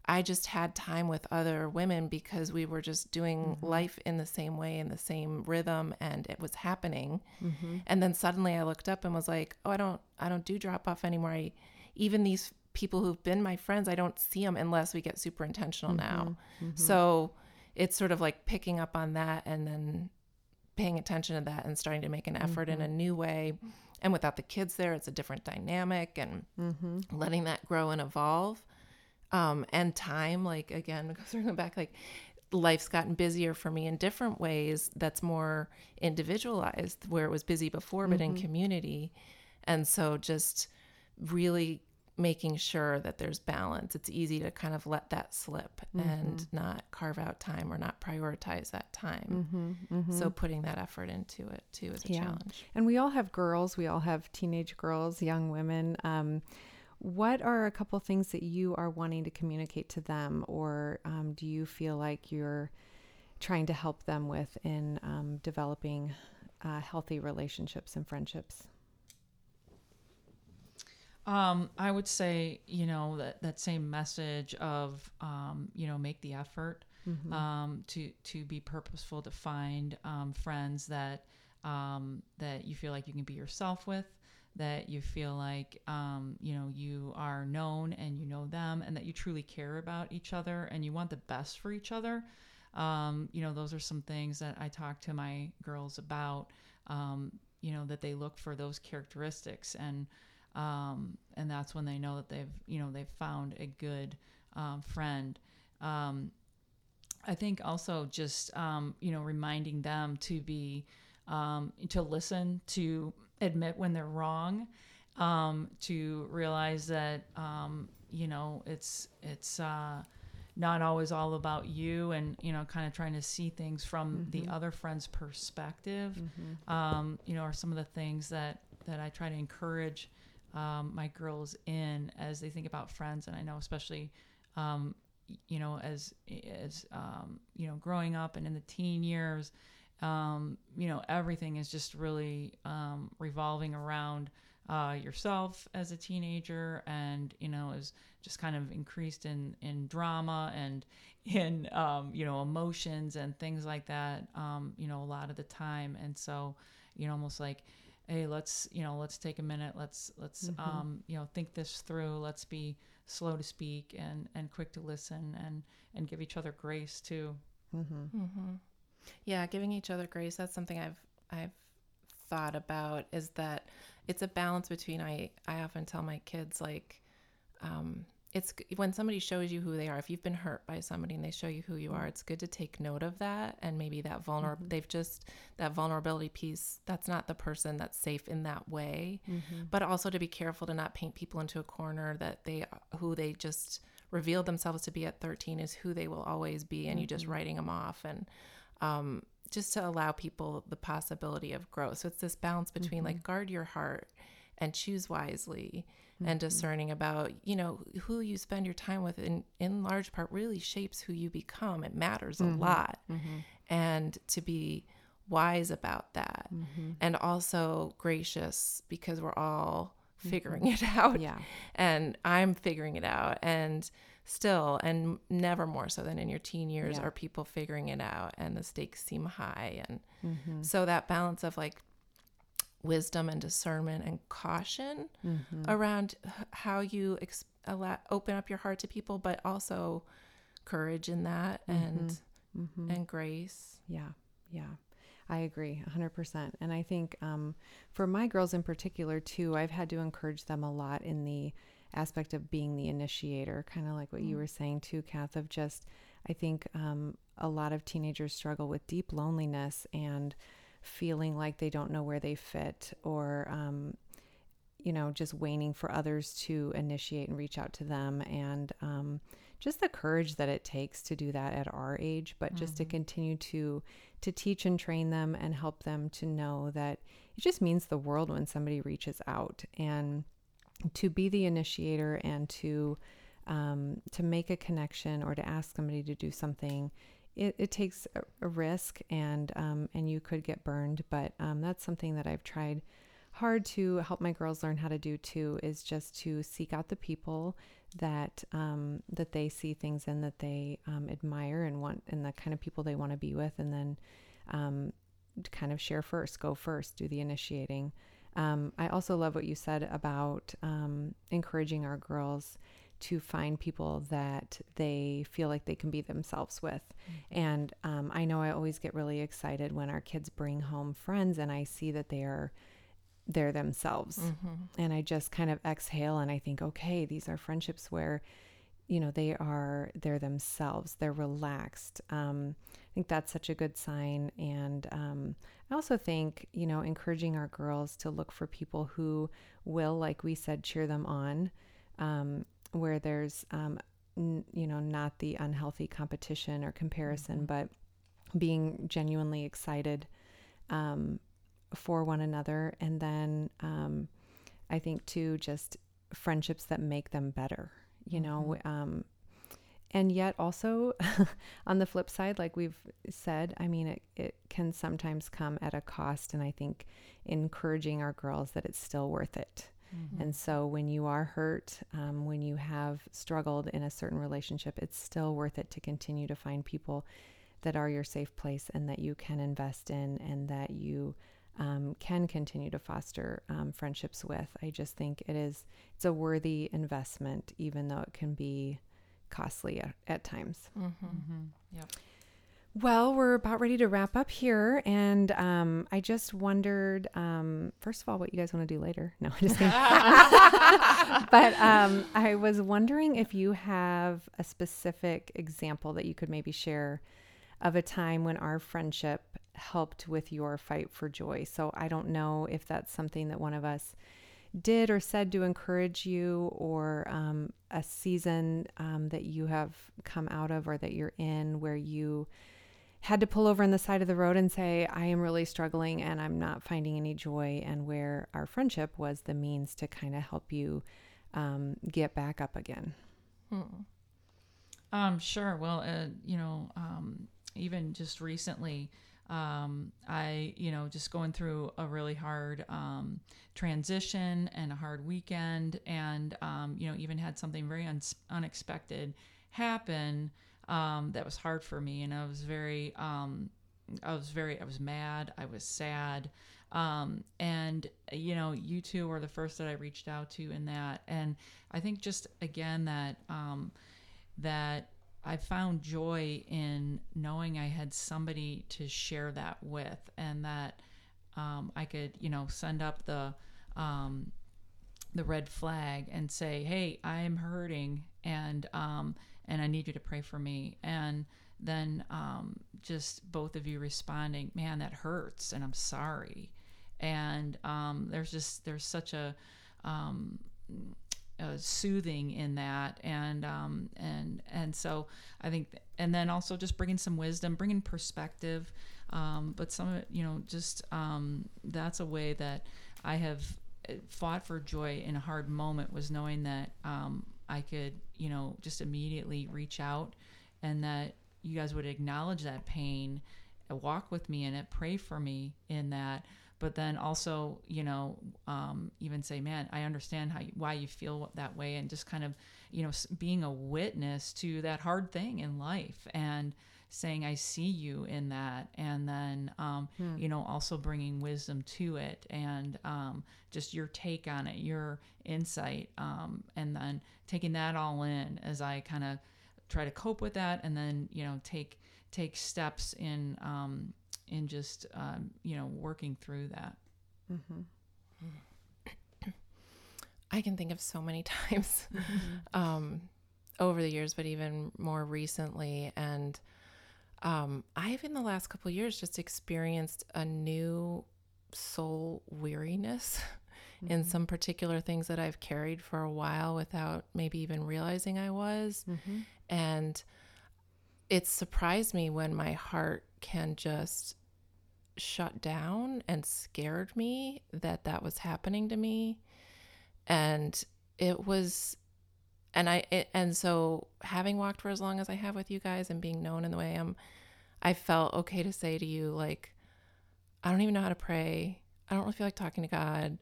[0.06, 3.66] i just had time with other women because we were just doing mm-hmm.
[3.66, 7.22] life in the same way in the same rhythm and it was happening.
[7.41, 7.78] Mm-hmm.
[7.88, 10.60] And then suddenly i looked up and was like oh i don't i don't do
[10.60, 11.32] drop off anymore.
[11.32, 11.51] I,
[11.95, 15.45] even these people who've been my friends i don't see them unless we get super
[15.45, 16.36] intentional now.
[16.76, 17.32] So
[17.76, 20.10] it's sort of like picking up on that and then
[20.76, 22.98] paying attention to that and starting to make an effort in a mm-hmm.
[22.98, 23.54] new way.
[24.02, 27.00] And without the kids there, it's a different dynamic and mm-hmm.
[27.12, 28.62] letting that grow and evolve.
[29.32, 31.94] Um, and time, like again, circling back, like
[32.52, 35.70] life's gotten busier for me in different ways that's more
[36.02, 38.42] individualized where it was busy before but in mm-hmm.
[38.44, 39.12] community
[39.64, 40.68] and so just
[41.20, 41.82] really
[42.18, 46.84] making sure that there's balance it's easy to kind of let that slip and not
[46.91, 49.78] carve out time or not prioritize that time
[50.11, 52.22] so putting that effort into it too is a Yeah.
[52.26, 53.78] challenge And we all have girls.
[53.78, 55.97] We all have teenage girls, young women.
[56.03, 56.41] Um,
[56.99, 61.34] what are a couple things that you are wanting to communicate to them, or um,
[61.34, 62.70] do you feel like you're
[63.39, 66.14] trying to help them with in um, developing
[66.64, 68.68] uh, healthy relationships and friendships?
[71.26, 76.20] Um, I would say, you know, that, that same message of, um, you know, make
[76.22, 76.84] the effort
[77.34, 81.26] um, to to be purposeful, to find um, friends that
[81.64, 84.06] um, that you feel like you can be yourself with,
[84.56, 88.96] that you feel like, um, you know, you are known and you know them, and
[88.96, 92.24] that you truly care about each other and you want the best for each other.
[92.74, 96.48] Um, you know, those are some things that I talk to my girls about.
[96.88, 100.06] Um, you know, that they look for those characteristics and
[100.56, 104.16] um, and that's when they know that they've you know they've found a good
[104.56, 105.39] um, friend.
[105.82, 106.32] Um,
[107.26, 110.86] I think also just um, you know reminding them to be
[111.28, 114.68] um, to listen, to admit when they're wrong,
[115.18, 120.04] um, to realize that um, you know it's it's uh,
[120.56, 124.28] not always all about you, and you know kind of trying to see things from
[124.32, 126.18] the other friend's perspective.
[126.68, 130.10] Um, you know, are some of the things that that I try to encourage
[130.54, 134.12] um, my girls in as they think about friends, and I know especially
[134.56, 134.95] um,
[135.47, 136.14] you know as
[136.60, 139.51] as um, you know growing up and in the teen years
[140.01, 144.30] um, you know everything is just really um, revolving around
[144.70, 149.88] uh, yourself as a teenager and you know is just kind of increased in in
[149.88, 150.86] drama and
[151.26, 155.36] in um, you know emotions and things like that um, you know a lot of
[155.36, 155.97] the time.
[156.01, 156.56] And so
[156.95, 157.64] you know almost like
[158.08, 161.82] hey let's you know let's take a minute let's let's um, you know think this
[161.82, 162.76] through let's be
[163.06, 165.64] slow to speak and and quick to listen and
[165.95, 167.36] and give each other grace too.
[169.26, 170.36] Yeah, giving each other grace.
[170.36, 170.99] That's something I've
[171.32, 171.51] I've
[172.30, 173.68] thought about is that
[174.08, 177.01] it's a balance between I I often tell my kids like
[177.62, 181.14] um it's when somebody shows you who they are if you've been hurt by somebody
[181.14, 183.78] and they show you who you are it's good to take note of that and
[183.78, 184.70] maybe that vulnerable mm-hmm.
[184.70, 185.26] they've just
[185.58, 189.22] that vulnerability piece that's not the person that's safe in that way.
[189.30, 189.64] Mm-hmm.
[189.72, 192.66] But also to be careful to not paint people into a corner that they
[192.98, 193.82] who they just
[194.12, 197.24] revealed themselves to be at 13 is who they will always be and you just
[197.24, 197.34] mm-hmm.
[197.34, 198.28] writing them off and
[198.82, 202.00] um, just to allow people the possibility of growth.
[202.00, 204.08] So it's this balance between like guard your heart
[204.58, 205.86] and choose wisely
[206.20, 206.47] and mm-hmm.
[206.47, 210.60] discerning about, you know, who you spend your time with in, in large part really
[210.60, 211.84] shapes who you become.
[211.84, 212.62] It matters a mm-hmm.
[212.62, 212.99] lot.
[213.12, 213.39] Mm-hmm.
[213.70, 214.86] And to be
[215.30, 216.49] wise about that
[216.99, 221.20] and also gracious because we're all figuring it out.
[221.20, 221.38] Yeah.
[221.76, 223.39] And I'm figuring it out.
[223.41, 223.89] And
[224.26, 227.04] still, and never more so than in your teen years, Yeah.
[227.04, 229.84] are people figuring it out and the stakes seem high.
[229.88, 229.99] And
[230.66, 231.82] so that balance of like
[232.84, 235.10] wisdom and discernment and caution
[235.68, 236.16] around
[236.52, 240.04] how you ex- allow, open up your heart to people, but also
[240.66, 242.20] courage in that and
[242.92, 243.78] and grace.
[243.88, 244.10] Yeah,
[244.52, 244.76] yeah.
[245.30, 246.52] I agree 100%.
[246.60, 247.56] And I think um,
[247.94, 251.54] for my girls in particular, too, I've had to encourage them a lot in the
[251.96, 255.48] aspect of being the initiator, kind of like what you were saying, too, Kath, of
[255.48, 255.86] just,
[256.30, 260.36] I think um, a lot of teenagers struggle with deep loneliness and
[260.84, 263.96] feeling like they don't know where they fit or, um,
[264.80, 268.22] you know, just waiting for others to initiate and reach out to them.
[268.22, 269.22] And um,
[269.60, 272.86] just the courage that it takes to do that at our age, but just to
[272.86, 273.82] continue to
[274.20, 277.00] to teach and train them and help them to know that
[277.38, 280.24] it just means the world when somebody reaches out and
[280.94, 282.98] to be the initiator and to
[283.48, 286.92] um, to make a connection or to ask somebody to do something
[287.36, 291.62] it, it takes a, a risk and um, and you could get burned but um,
[291.62, 292.82] that's something that i've tried
[293.34, 296.88] hard to help my girls learn how to do too is just to seek out
[296.88, 297.58] the people
[297.98, 302.32] that um, that they see things in that they um, admire and want and the
[302.34, 303.98] kind of people they want to be with and then
[304.52, 304.94] um,
[305.52, 307.92] kind of share first go first do the initiating.
[308.36, 310.54] Um, i also love what you said about
[311.32, 312.58] encouraging our girls
[313.04, 316.82] to find people that they feel like they can be themselves with.
[317.32, 321.38] And um, i know i always get really excited when our kids bring home friends
[321.38, 322.51] and i see that they are
[323.28, 324.20] they're themselves.
[324.78, 328.22] And I just kind of exhale and I think, okay, these are friendships where,
[328.88, 332.01] you know they are they're themselves they're relaxed.
[332.10, 334.30] Um, i think that's such a good sign.
[334.38, 335.36] And um,
[335.72, 339.30] i also think you know encouraging our girls to look for people who
[339.66, 341.49] will like we said cheer them on.
[341.97, 343.80] Um, where there's um,
[344.18, 347.46] n- you know not the unhealthy competition or comparison mm-hmm.
[347.46, 347.70] but
[348.38, 350.08] being genuinely excited
[350.70, 351.20] um,
[351.76, 354.08] for one another and then um,
[354.70, 355.78] i think too just
[356.14, 357.72] friendships that make them better
[358.06, 358.68] you know mm-hmm.
[358.68, 359.04] um,
[359.92, 360.94] and yet also
[361.68, 362.78] on the flip side like we've
[363.10, 366.86] said i mean it, it can sometimes come at a cost and i think
[367.26, 370.22] encouraging our girls that it's still worth it mm-hmm.
[370.22, 374.78] and so when you are hurt um, when you have struggled in a certain relationship
[374.82, 377.06] it's still worth it to continue to find people
[377.64, 381.16] that are your safe place and that you can invest in and that you
[381.60, 384.48] um, can continue to foster um, friendships with.
[384.62, 385.66] I just think it is
[385.96, 388.80] it's a worthy investment, even though it can be
[389.30, 390.70] costly at, at times.
[390.78, 391.06] Mm-hmm.
[391.06, 391.78] Mm-hmm.
[391.78, 391.91] Yep.
[392.76, 398.02] Well, we're about ready to wrap up here, and um, I just wondered, um, first
[398.02, 399.14] of all, what you guys want to do later.
[399.20, 399.70] No, I'm just kidding.
[401.30, 406.52] but um, I was wondering if you have a specific example that you could maybe
[406.52, 407.04] share
[407.62, 409.22] of a time when our friendship
[409.54, 411.44] helped with your fight for joy.
[411.44, 413.96] So I don't know if that's something that one of us
[414.60, 420.28] did or said to encourage you, or um, a season um, that you have come
[420.32, 422.26] out of or that you're in where you
[423.04, 425.43] had to pull over on the side of the road and say, I am really
[425.43, 429.89] struggling and I'm not finding any joy, and where our friendship was the means to
[429.89, 430.84] kind of help you
[431.34, 432.93] um, get back up again.
[433.49, 433.62] Hmm.
[434.93, 435.58] Um, sure.
[435.58, 438.89] Well, uh, you know, um, even just recently,
[439.30, 443.20] um, I, you know, just going through a really hard um,
[443.54, 447.99] transition and a hard weekend, and um, you know, even had something very un-
[448.30, 449.14] unexpected
[449.49, 450.32] happen
[450.68, 453.49] um, that was hard for me, and I was very, um,
[454.01, 456.30] I was very, I was mad, I was sad,
[456.72, 460.66] um, and you know, you two were the first that I reached out to in
[460.66, 461.36] that, and
[461.72, 463.72] I think just again that um
[464.39, 464.89] that
[465.26, 470.82] I found joy in knowing I had somebody to share that with, and that
[471.38, 473.34] um, I could, you know, send up the
[473.76, 474.32] um,
[475.16, 479.16] the red flag and say, "Hey, I am hurting, and um,
[479.48, 481.26] and I need you to pray for me." And
[481.60, 486.50] then um, just both of you responding, "Man, that hurts, and I'm sorry."
[487.00, 489.36] And um, there's just there's such a
[489.84, 490.39] um,
[491.39, 495.08] uh, soothing in that and um, and and so
[495.41, 495.68] I think
[495.98, 498.72] and then also just bringing some wisdom bringing perspective
[499.10, 502.66] um, but some of you know just um, that's a way that
[503.04, 503.44] I have
[503.89, 508.30] uh, fought for joy in a hard moment was knowing that um, I could you
[508.30, 510.14] know just immediately reach out
[510.62, 513.22] and that you guys would acknowledge that pain
[513.70, 516.26] walk with me in it pray for me in that.
[516.60, 518.18] But then also you know
[518.48, 522.06] um, even say man i understand how you, why you feel that way and just
[522.06, 522.34] kind of
[522.72, 526.08] you know being a witness to that hard thing in life.
[526.14, 526.54] And
[526.94, 530.16] saying i see you in that and then um, hmm.
[530.18, 535.00] you know also bringing wisdom to it and um, just your take on it your
[535.26, 539.18] insight um, and then taking that all in as i kind of
[539.70, 541.80] try to cope with that and then you know take
[542.12, 543.91] take steps in um,
[544.30, 546.78] in just um, you know working through that.
[547.32, 547.62] Mm-hmm.
[550.32, 552.60] I can think of so many times mm-hmm.
[552.60, 553.02] um,
[553.60, 556.39] over the years, but even more recently, and
[557.24, 561.06] um, I've in the last couple years just experienced a new
[561.54, 563.20] soul weariness
[563.84, 563.94] mm-hmm.
[563.94, 568.30] in some particular things that I've carried for a while without maybe even realizing I
[568.30, 569.20] was, mm-hmm.
[569.50, 570.04] and
[571.10, 574.16] it surprised me when my heart can just
[574.98, 579.18] shut down and scared me that that was happening to me
[580.08, 580.64] and
[580.98, 581.78] it was
[582.54, 585.60] and i it, and so having walked for as long as i have with you
[585.60, 586.95] guys and being known in the way i am
[587.62, 589.54] i felt okay to say to you like
[590.43, 593.18] i don't even know how to pray i don't really feel like talking to god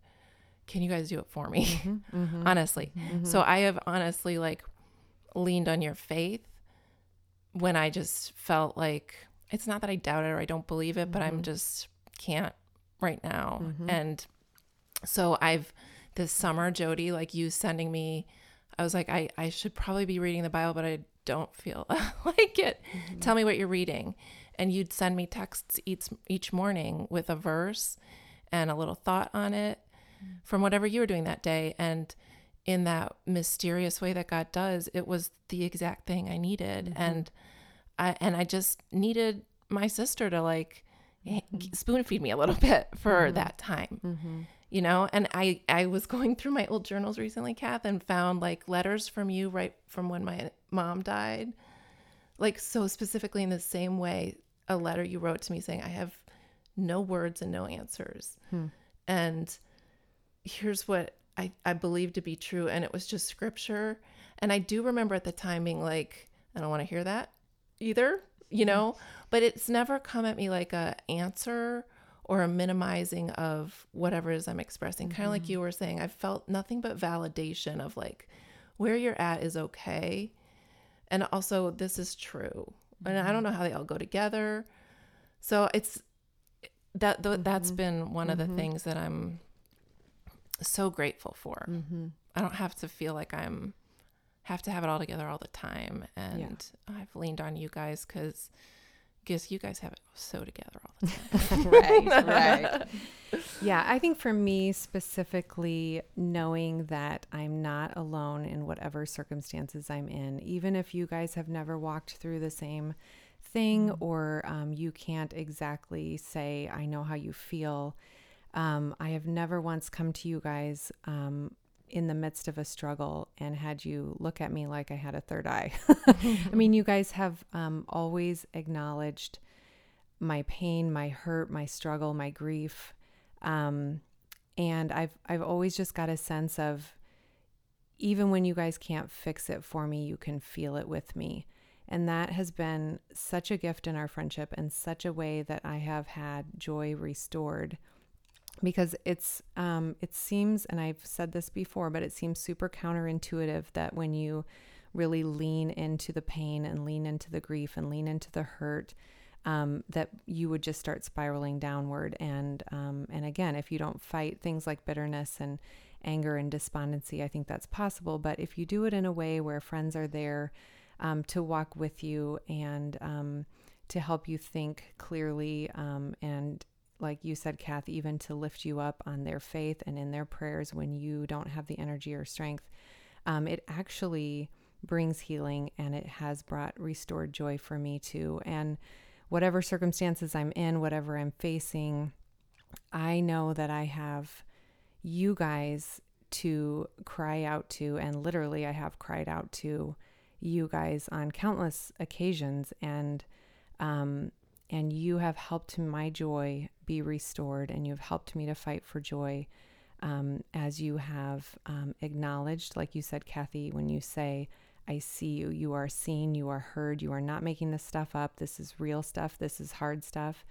[0.68, 3.26] can you guys do it for me mm-hmm, mm-hmm, honestly mm-hmm.
[3.26, 4.64] so i have honestly like
[5.36, 6.46] leaned on your faith
[7.54, 9.16] when i just felt like
[9.52, 11.36] it's not that I doubt it or I don't believe it, but mm-hmm.
[11.36, 12.54] I'm just can't
[13.02, 13.62] right now.
[13.62, 13.90] Mm-hmm.
[13.90, 14.26] And
[15.04, 15.74] so I've
[16.16, 18.26] this summer, Jody, like you sending me,
[18.78, 21.86] I was like, I, I should probably be reading the Bible, but I don't feel
[22.26, 22.82] like it.
[22.94, 23.20] Mm-hmm.
[23.20, 24.16] Tell me what you're reading.
[24.56, 27.98] And you'd send me texts each each morning with a verse
[28.52, 29.80] and a little thought on it
[30.24, 30.36] mm.
[30.44, 31.74] from whatever you were doing that day.
[31.80, 32.14] And
[32.66, 36.86] in that mysterious way that God does, it was the exact thing I needed.
[36.86, 37.02] Mm-hmm.
[37.02, 37.32] And
[37.98, 40.84] I and I just needed my sister to like
[41.28, 41.74] Mm-hmm.
[41.74, 44.48] spoon feed me a little bit for that time.
[44.72, 48.40] You know, and I I was going through my old journals recently, Kath, and found
[48.40, 51.54] like letters from you right from when my mom died.
[52.40, 55.90] Like so specifically in the same way, a letter you wrote to me saying, I
[55.90, 56.18] have
[56.76, 58.38] no words and no answers.
[58.50, 58.68] Hmm.
[59.08, 59.58] And
[60.44, 62.68] here's what I, I believe to be true.
[62.70, 64.00] And it was just scripture.
[64.40, 67.32] And I do remember at the time being like, I don't want to hear that
[67.80, 68.70] either, you hmm.
[68.70, 68.98] know,
[69.30, 71.86] but it's never come at me like a answer
[72.32, 75.10] or a minimizing of whatever it is I'm expressing.
[75.10, 75.52] Kind of like mm-hmm.
[75.52, 78.30] you were saying, I felt nothing but validation of like
[78.78, 80.32] where you're at is okay.
[81.10, 82.74] And also this is true.
[83.06, 83.52] And I don't mm-hmm.
[83.52, 84.66] know how they all go together.
[85.42, 86.02] So it's
[86.96, 87.76] that th- that's mm-hmm.
[87.76, 89.42] been one of the things that I'm
[90.62, 91.68] so grateful for.
[92.34, 93.74] I don't have to feel like I'm
[94.44, 98.06] have to have it all together all the time, and I've leaned on you guys
[98.06, 98.50] because
[99.26, 101.68] guess you guys have it so together all the time.
[101.72, 102.88] right, right.
[103.62, 110.10] Yeah, I think for me specifically, knowing that I'm not alone in whatever circumstances I'm
[110.10, 112.94] in, even if you guys have never walked through the same
[113.42, 117.96] thing or um, you can't exactly say, I know how you feel.
[118.54, 121.56] Um, I have never once come to you guys um,
[121.92, 125.16] in the midst of a struggle and had you look at me like I had
[125.16, 125.74] a third eye.
[126.08, 129.40] I mean, you guys have um, always acknowledged
[130.20, 132.94] my pain, my hurt, my struggle, my grief.
[133.42, 134.02] Um,
[134.58, 136.94] and I've I've always just got a sense of
[137.98, 141.46] even when you guys can't fix it for me, you can feel it with me.
[141.88, 145.62] And that has been such a gift in our friendship and such a way that
[145.66, 147.78] I have had joy restored
[148.64, 153.66] because it's um, it seems and I've said this before, but it seems super counterintuitive
[153.74, 154.46] that when you
[154.94, 158.94] really lean into the pain and lean into the grief and lean into the hurt,
[159.46, 162.16] um, that you would just start spiraling downward.
[162.20, 165.60] And um, and again, if you don't fight things like bitterness and
[166.04, 168.20] anger and despondency, I think that's possible.
[168.20, 170.52] But if you do it in a way where friends are there
[171.00, 173.46] um, to walk with you and um,
[173.88, 176.66] to help you think clearly um, and
[177.02, 180.26] like you said, Kath, even to lift you up on their faith and in their
[180.26, 182.70] prayers when you don't have the energy or strength,
[183.26, 184.50] um, it actually
[184.84, 188.42] brings healing and it has brought restored joy for me too.
[188.46, 188.78] And
[189.30, 192.12] whatever circumstances I'm in, whatever I'm facing,
[192.92, 194.44] I know that I have
[195.04, 197.98] you guys to cry out to.
[197.98, 199.96] And literally, I have cried out to
[200.40, 202.74] you guys on countless occasions.
[202.82, 203.24] And,
[203.80, 204.32] um,
[204.70, 209.00] and you have helped my joy be restored, and you've helped me to fight for
[209.00, 209.48] joy
[210.02, 214.50] um, as you have um, acknowledged, like you said, Kathy, when you say,
[214.90, 218.14] I see you, you are seen, you are heard, you are not making this stuff
[218.14, 218.36] up.
[218.36, 220.44] This is real stuff, this is hard stuff,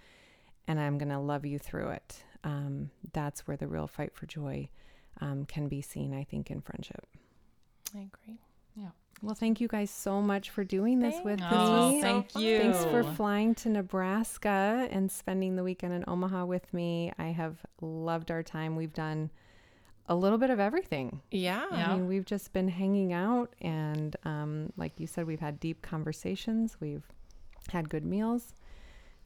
[0.66, 2.24] and I'm going to love you through it.
[2.43, 4.70] Um, that's where the real fight for joy
[5.20, 7.07] um, can be seen, I think, in friendship.
[7.95, 8.38] I agree.
[8.81, 8.89] Yeah.
[9.22, 12.01] Well, thank you guys so much for doing this with Oh, me.
[12.01, 12.59] thank you.
[12.59, 17.12] Thanks for flying to Nebraska and spending the weekend in Omaha with me.
[17.18, 18.76] I have loved our time.
[18.76, 19.31] We've done
[20.07, 21.20] a little bit of everything.
[21.31, 21.66] Yeah.
[21.70, 21.93] Yeah.
[21.93, 25.83] I mean, we've just been hanging out, and um, like you said, we've had deep
[25.83, 26.78] conversations.
[26.81, 27.05] We've
[27.70, 28.55] had good meals.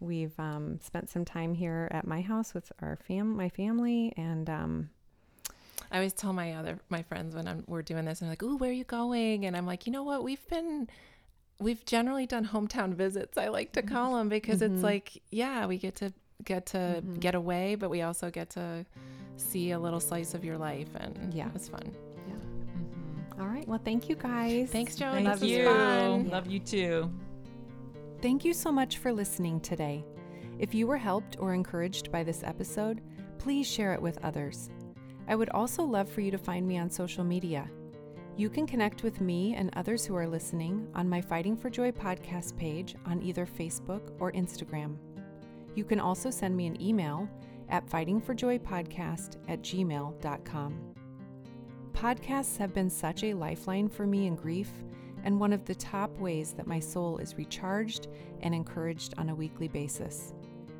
[0.00, 4.50] We've um, spent some time here at my house with our fam, my family, and
[4.50, 4.90] um,
[5.90, 8.42] I always tell my other my friends when I'm we're doing this, and I'm like,
[8.42, 10.24] "Ooh, where are you going?" And I'm like, you know what?
[10.24, 10.88] We've been
[11.60, 13.38] we've generally done hometown visits.
[13.38, 13.94] I like to mm-hmm.
[13.94, 14.82] call them because it's mm-hmm.
[14.82, 16.12] like, yeah, we get to
[16.44, 17.14] get to mm-hmm.
[17.14, 18.84] get away, but we also get to
[19.36, 21.48] see a little slice of your life, and Yeah.
[21.54, 21.94] it's fun.
[22.28, 23.40] Yeah.
[23.40, 23.66] All right.
[23.66, 24.70] Well, thank you guys.
[24.70, 25.12] Thanks, Joe.
[25.12, 25.64] Thank This you.
[25.64, 26.28] fun.
[26.28, 27.10] Love you too.
[28.20, 30.04] Thank you so much for listening today.
[30.58, 33.02] If you were helped or encouraged by this episode,
[33.38, 34.70] please share it with others.
[35.28, 37.68] I would also love for you to find me on social media.
[38.36, 41.92] You can connect with me and others who are listening on my Fighting for Joy
[41.92, 44.96] podcast page on either Facebook or Instagram.
[45.74, 47.28] You can also send me an email
[47.68, 50.94] at fightingforjoypodcast at gmail.com.
[51.92, 54.70] Podcasts have been such a lifeline for me in grief
[55.22, 58.08] and one of the top ways that my soul is recharged
[58.42, 60.34] and encouraged on a weekly basis.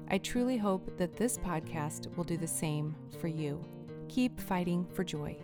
[0.09, 3.65] I truly hope that this podcast will do the same for you.
[4.09, 5.37] Keep fighting for joy.